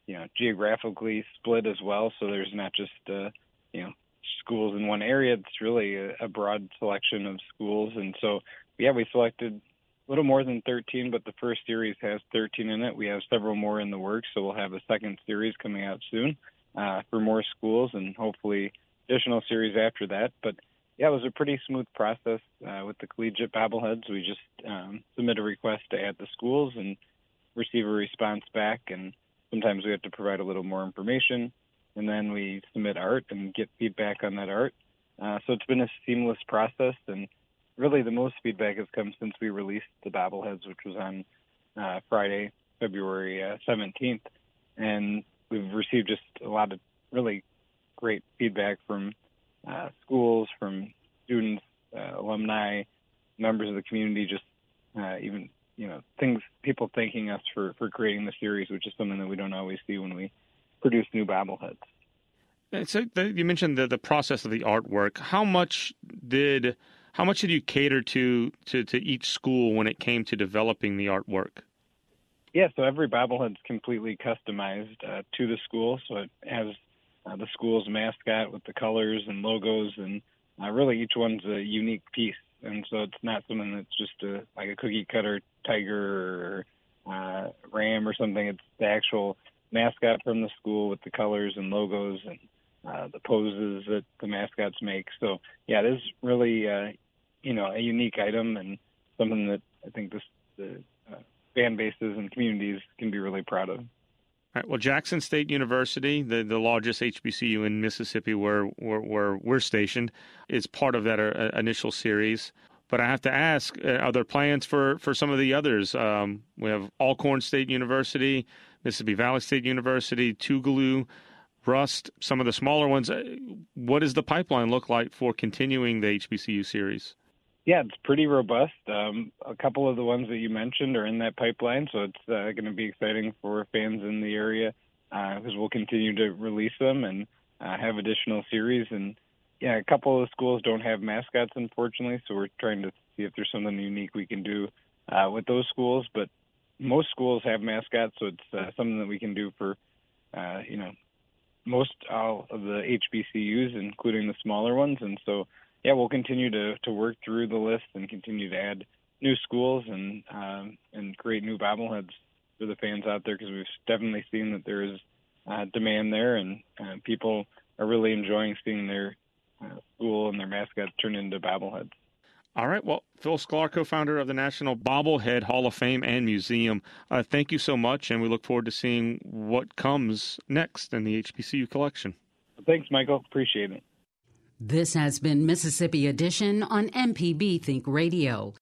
you 0.10 0.16
know 0.16 0.26
geographically 0.36 1.24
split 1.36 1.68
as 1.68 1.80
well. 1.84 2.12
So 2.20 2.26
there's 2.26 2.52
not 2.54 2.74
just 2.74 2.92
uh, 3.08 3.30
you 3.74 3.84
know 3.84 3.92
schools 4.40 4.76
in 4.76 4.88
one 4.88 5.02
area. 5.02 5.34
It's 5.34 5.62
really 5.62 5.96
a, 5.96 6.16
a 6.22 6.28
broad 6.28 6.70
selection 6.80 7.26
of 7.26 7.40
schools, 7.54 7.94
and 7.96 8.16
so 8.22 8.40
yeah, 8.78 8.92
we 8.92 9.06
selected 9.12 9.54
a 9.54 10.12
little 10.12 10.24
more 10.24 10.44
than 10.44 10.62
13, 10.66 11.12
but 11.12 11.24
the 11.26 11.34
first 11.40 11.62
series 11.68 11.96
has 12.02 12.20
13 12.34 12.70
in 12.70 12.82
it. 12.82 12.96
We 12.96 13.08
have 13.08 13.22
several 13.30 13.56
more 13.56 13.80
in 13.80 13.92
the 13.92 14.00
works, 14.00 14.28
so 14.34 14.42
we'll 14.42 14.56
have 14.56 14.74
a 14.74 14.82
second 14.88 15.20
series 15.28 15.54
coming 15.62 15.84
out 15.84 16.00
soon 16.10 16.38
uh, 16.76 17.02
for 17.10 17.20
more 17.20 17.44
schools, 17.58 17.92
and 17.94 18.16
hopefully 18.16 18.72
additional 19.08 19.44
series 19.48 19.76
after 19.78 20.08
that. 20.08 20.32
But 20.42 20.56
yeah, 20.98 21.08
it 21.08 21.12
was 21.12 21.26
a 21.26 21.32
pretty 21.32 21.60
smooth 21.68 21.86
process 21.96 22.40
uh, 22.68 22.84
with 22.86 22.98
the 22.98 23.08
collegiate 23.08 23.52
bobbleheads. 23.52 24.10
We 24.10 24.22
just 24.22 24.68
um, 24.68 25.04
submit 25.16 25.38
a 25.38 25.44
request 25.44 25.84
to 25.92 26.02
add 26.02 26.16
the 26.20 26.28
schools 26.34 26.74
and 26.76 26.98
receive 27.56 27.86
a 27.86 27.90
response 27.90 28.44
back, 28.54 28.82
and 28.88 29.14
sometimes 29.50 29.86
we 29.86 29.92
have 29.92 30.02
to 30.02 30.10
provide 30.10 30.40
a 30.40 30.44
little 30.44 30.64
more 30.64 30.84
information, 30.84 31.52
and 31.96 32.08
then 32.08 32.32
we 32.32 32.62
submit 32.74 32.98
art 32.98 33.26
and 33.30 33.54
get 33.54 33.70
feedback 33.78 34.24
on 34.24 34.36
that 34.36 34.50
art. 34.50 34.74
Uh, 35.22 35.40
so 35.46 35.54
it's 35.54 35.66
been 35.66 35.82
a 35.82 35.90
seamless 36.06 36.38
process, 36.48 36.96
and 37.08 37.28
really 37.78 38.02
the 38.02 38.12
most 38.12 38.36
feedback 38.42 38.78
has 38.78 38.88
come 38.94 39.14
since 39.20 39.34
we 39.42 39.50
released 39.50 39.86
the 40.04 40.10
bobbleheads, 40.10 40.68
which 40.68 40.78
was 40.86 40.96
on 40.96 41.26
uh, 41.78 42.00
Friday, 42.10 42.52
February 42.80 43.44
uh, 43.44 43.58
17th, 43.68 44.22
and 44.78 45.24
we've 45.50 45.74
received 45.74 46.08
just 46.08 46.22
a 46.44 46.48
lot 46.48 46.72
of 46.72 46.80
really 47.12 47.44
great 47.96 48.24
feedback 48.38 48.78
from 48.88 49.14
uh, 49.68 49.90
schools, 50.06 50.48
from 50.58 50.94
students, 51.26 51.64
uh, 51.96 52.18
alumni, 52.18 52.84
members 53.38 53.70
of 53.70 53.76
the 53.76 53.84
community, 53.84 54.26
just 54.26 54.44
uh, 54.98 55.18
even 55.22 55.50
you 55.76 55.88
know 55.88 56.02
things 56.20 56.42
people 56.62 56.90
thanking 56.94 57.30
us 57.30 57.42
for 57.54 57.74
for 57.78 57.90
creating 57.90 58.26
the 58.26 58.34
series, 58.40 58.70
which 58.70 58.88
is 58.88 58.94
something 58.98 59.20
that 59.20 59.28
we 59.28 59.36
don't 59.36 59.54
always 59.54 59.80
see 59.88 59.98
when 59.98 60.14
we 60.14 60.32
produce 60.82 61.06
new 61.14 61.26
bobbleheads. 61.26 61.78
So 62.88 63.06
the, 63.16 63.32
you 63.32 63.46
mentioned 63.46 63.78
the 63.78 63.88
the 63.88 63.98
process 63.98 64.46
of 64.46 64.52
the 64.52 64.60
artwork. 64.60 65.18
How 65.18 65.44
much 65.44 65.92
did 66.28 66.76
how 67.14 67.26
much 67.26 67.42
did 67.42 67.50
you 67.50 67.62
cater 67.62 68.02
to 68.02 68.52
to, 68.66 68.84
to 68.84 68.98
each 68.98 69.30
school 69.30 69.74
when 69.74 69.88
it 69.88 70.00
came 70.00 70.24
to 70.26 70.36
developing 70.36 70.98
the 70.98 71.08
artwork? 71.08 71.62
Yeah, 72.54 72.68
so 72.76 72.84
every 72.84 73.08
bobblehead 73.08 73.52
is 73.52 73.58
completely 73.66 74.18
customized 74.18 74.98
uh, 75.08 75.22
to 75.38 75.48
the 75.48 75.58
school. 75.66 76.00
So 76.08 76.18
it 76.18 76.32
has 76.46 76.68
uh, 77.26 77.36
the 77.36 77.48
school's 77.54 77.88
mascot 77.88 78.52
with 78.52 78.64
the 78.66 78.74
colors 78.74 79.24
and 79.28 79.42
logos, 79.42 79.94
and 79.98 80.22
uh, 80.62 80.70
really 80.70 81.02
each 81.02 81.14
one's 81.16 81.46
a 81.46 81.62
unique 81.62 82.04
piece. 82.12 82.36
And 82.64 82.86
so 82.90 83.04
it's 83.04 83.14
not 83.24 83.44
something 83.48 83.76
that's 83.76 83.98
just 83.98 84.24
a, 84.24 84.46
like 84.58 84.70
a 84.70 84.76
cookie 84.76 85.06
cutter 85.10 85.42
tiger 85.66 86.66
or 87.08 87.14
uh, 87.14 87.50
ram 87.72 88.08
or 88.08 88.14
something. 88.14 88.48
It's 88.48 88.60
the 88.80 88.86
actual 88.86 89.38
mascot 89.72 90.22
from 90.24 90.42
the 90.42 90.50
school 90.60 90.90
with 90.90 91.02
the 91.04 91.12
colors 91.12 91.54
and 91.56 91.70
logos 91.70 92.20
and 92.26 92.40
uh, 92.88 93.08
the 93.12 93.20
poses 93.20 93.86
that 93.88 94.04
the 94.22 94.28
mascots 94.28 94.78
make. 94.82 95.08
So 95.20 95.40
yeah, 95.68 95.82
it 95.82 95.94
is 95.94 96.02
really 96.22 96.70
uh, 96.70 96.92
you 97.44 97.54
know 97.54 97.72
a 97.72 97.80
unique 97.80 98.20
item 98.20 98.58
and 98.58 98.78
something 99.18 99.48
that 99.48 99.62
I 99.86 99.90
think 99.90 100.12
this 100.12 100.24
the 100.58 100.82
uh, 101.12 101.18
fan 101.56 101.76
bases 101.76 102.18
and 102.18 102.32
communities 102.32 102.82
can 102.98 103.12
be 103.12 103.20
really 103.20 103.44
proud 103.44 103.70
of. 103.70 103.80
All 103.80 104.62
right, 104.62 104.68
well, 104.68 104.80
Jackson 104.80 105.22
State 105.22 105.52
University, 105.52 106.24
the, 106.24 106.42
the 106.42 106.58
largest 106.58 107.02
HBCU 107.02 107.68
in 107.68 107.82
Mississippi 107.82 108.34
where, 108.34 108.64
where, 108.64 109.00
where 109.00 109.38
we're 109.38 109.60
stationed, 109.60 110.12
is 110.48 110.66
part 110.66 110.96
of 110.96 111.04
that 111.04 111.20
uh, 111.20 111.52
initial 111.56 111.92
series. 111.92 112.52
But 112.90 113.00
I 113.00 113.06
have 113.06 113.22
to 113.22 113.32
ask, 113.32 113.78
uh, 113.86 113.98
are 113.98 114.12
there 114.12 114.24
plans 114.24 114.66
for, 114.66 114.98
for 114.98 115.14
some 115.14 115.30
of 115.30 115.40
the 115.40 115.54
others? 115.54 115.96
Um, 115.96 116.44
we 116.58 116.70
have 116.70 116.90
Alcorn 117.00 117.40
State 117.40 117.70
University, 117.70 118.46
Mississippi 118.84 119.14
Valley 119.14 119.40
State 119.40 119.64
University, 119.64 120.34
Tougaloo, 120.34 121.06
Rust, 121.66 122.10
some 122.20 122.40
of 122.40 122.46
the 122.46 122.54
smaller 122.54 122.88
ones. 122.88 123.10
Uh, 123.10 123.24
what 123.76 124.00
does 124.00 124.16
the 124.16 124.24
pipeline 124.24 124.72
look 124.72 124.90
like 124.90 125.14
for 125.14 125.34
continuing 125.34 126.02
the 126.02 126.20
HBCU 126.20 126.66
series? 126.66 127.16
Yeah, 127.66 127.82
it's 127.82 127.96
pretty 128.04 128.26
robust. 128.26 128.74
Um, 128.88 129.32
a 129.46 129.56
couple 129.56 129.88
of 129.88 129.96
the 129.96 130.04
ones 130.04 130.28
that 130.30 130.38
you 130.38 130.50
mentioned 130.50 130.98
are 130.98 131.06
in 131.06 131.20
that 131.20 131.38
pipeline, 131.38 131.88
so 131.92 132.06
it's 132.06 132.18
uh, 132.28 132.52
going 132.54 132.66
to 132.66 132.72
be 132.72 132.86
exciting 132.86 133.34
for 133.42 133.68
fans 133.72 134.02
in 134.02 134.22
the 134.22 134.34
area 134.34 134.74
because 135.12 135.54
uh, 135.56 135.60
we'll 135.60 135.70
continue 135.70 136.16
to 136.16 136.32
release 136.32 136.72
them 136.80 137.04
and 137.04 137.28
uh, 137.62 137.78
have 137.78 137.98
additional 137.98 138.44
series. 138.50 138.88
And 138.90 139.16
yeah, 139.60 139.78
a 139.78 139.84
couple 139.84 140.22
of 140.22 140.30
schools 140.30 140.62
don't 140.62 140.82
have 140.82 141.02
mascots, 141.02 141.52
unfortunately, 141.56 142.22
so 142.28 142.36
we're 142.36 142.48
trying 142.60 142.82
to 142.84 142.92
see 143.16 143.24
if 143.24 143.34
there's 143.36 143.50
something 143.52 143.78
unique 143.78 144.16
we 144.16 144.26
can 144.26 144.44
do 144.44 144.70
uh, 145.12 145.30
with 145.30 145.46
those 145.46 145.68
schools. 145.70 146.08
But 146.14 146.30
most 146.80 147.10
schools 147.12 147.42
have 147.44 147.62
mascots, 147.62 148.16
so 148.20 148.28
it's 148.28 148.54
uh, 148.54 148.72
something 148.78 149.00
that 149.00 149.08
we 149.08 149.20
can 149.20 149.34
do 149.34 149.52
for 149.58 149.76
uh, 150.34 150.62
you 150.68 150.78
know 150.78 150.92
most 151.66 151.94
all 152.10 152.48
of 152.50 152.62
the 152.62 152.98
HBCUs, 153.14 153.76
including 153.76 154.28
the 154.28 154.36
smaller 154.42 154.76
ones. 154.76 154.98
And 155.02 155.20
so 155.26 155.48
yeah, 155.84 155.94
we'll 155.94 156.10
continue 156.10 156.50
to 156.50 156.76
to 156.84 156.92
work 156.92 157.18
through 157.24 157.48
the 157.48 157.58
list 157.58 157.86
and 157.94 158.10
continue 158.10 158.50
to 158.50 158.58
add 158.58 158.86
new 159.22 159.36
schools 159.44 159.84
and 159.88 160.24
um, 160.32 160.78
and 160.94 161.18
create 161.18 161.44
new 161.44 161.58
bobbleheads 161.58 162.12
for 162.58 162.66
the 162.66 162.76
fans 162.78 163.06
out 163.06 163.24
there 163.26 163.38
because 163.38 163.52
we've 163.52 163.66
definitely 163.88 164.26
seen 164.32 164.54
that 164.54 164.66
there 164.66 164.84
is 164.84 165.00
uh, 165.48 165.66
demand 165.74 166.14
there 166.14 166.36
and 166.36 166.62
uh, 166.80 166.96
people 167.04 167.46
are 167.78 167.88
really 167.88 168.12
enjoying 168.12 168.56
seeing 168.64 168.88
their 168.88 169.16
school 169.96 170.30
and 170.30 170.40
their 170.40 170.48
mascots 170.48 170.92
turned 171.02 171.16
into 171.16 171.40
bobbleheads. 171.40 171.92
All 172.56 172.68
right. 172.68 172.84
Well, 172.84 173.04
Phil 173.20 173.38
Sklar, 173.38 173.72
co-founder 173.72 174.18
of 174.18 174.28
the 174.28 174.34
National 174.34 174.76
Bobblehead 174.76 175.44
Hall 175.44 175.66
of 175.66 175.74
Fame 175.74 176.04
and 176.04 176.26
Museum, 176.26 176.82
uh, 177.12 177.24
thank 177.24 177.52
you 177.52 177.58
so 177.58 177.78
much, 177.78 178.12
and 178.12 178.22
we 178.22 178.28
look 178.28 178.44
forward 178.44 178.66
to 178.66 178.72
seeing 178.72 179.20
what 179.24 179.76
comes 179.76 180.40
next 180.50 180.94
in 180.94 181.04
the 181.04 181.22
HBCU 181.22 181.70
collection. 181.70 182.16
Thanks, 182.66 182.88
Michael. 182.92 183.24
Appreciate 183.30 183.72
it. 183.72 183.84
This 184.60 184.94
has 184.94 185.20
been 185.20 185.46
Mississippi 185.46 186.08
Edition 186.08 186.64
on 186.64 186.90
MPB 186.90 187.64
Think 187.64 187.86
Radio. 187.88 188.56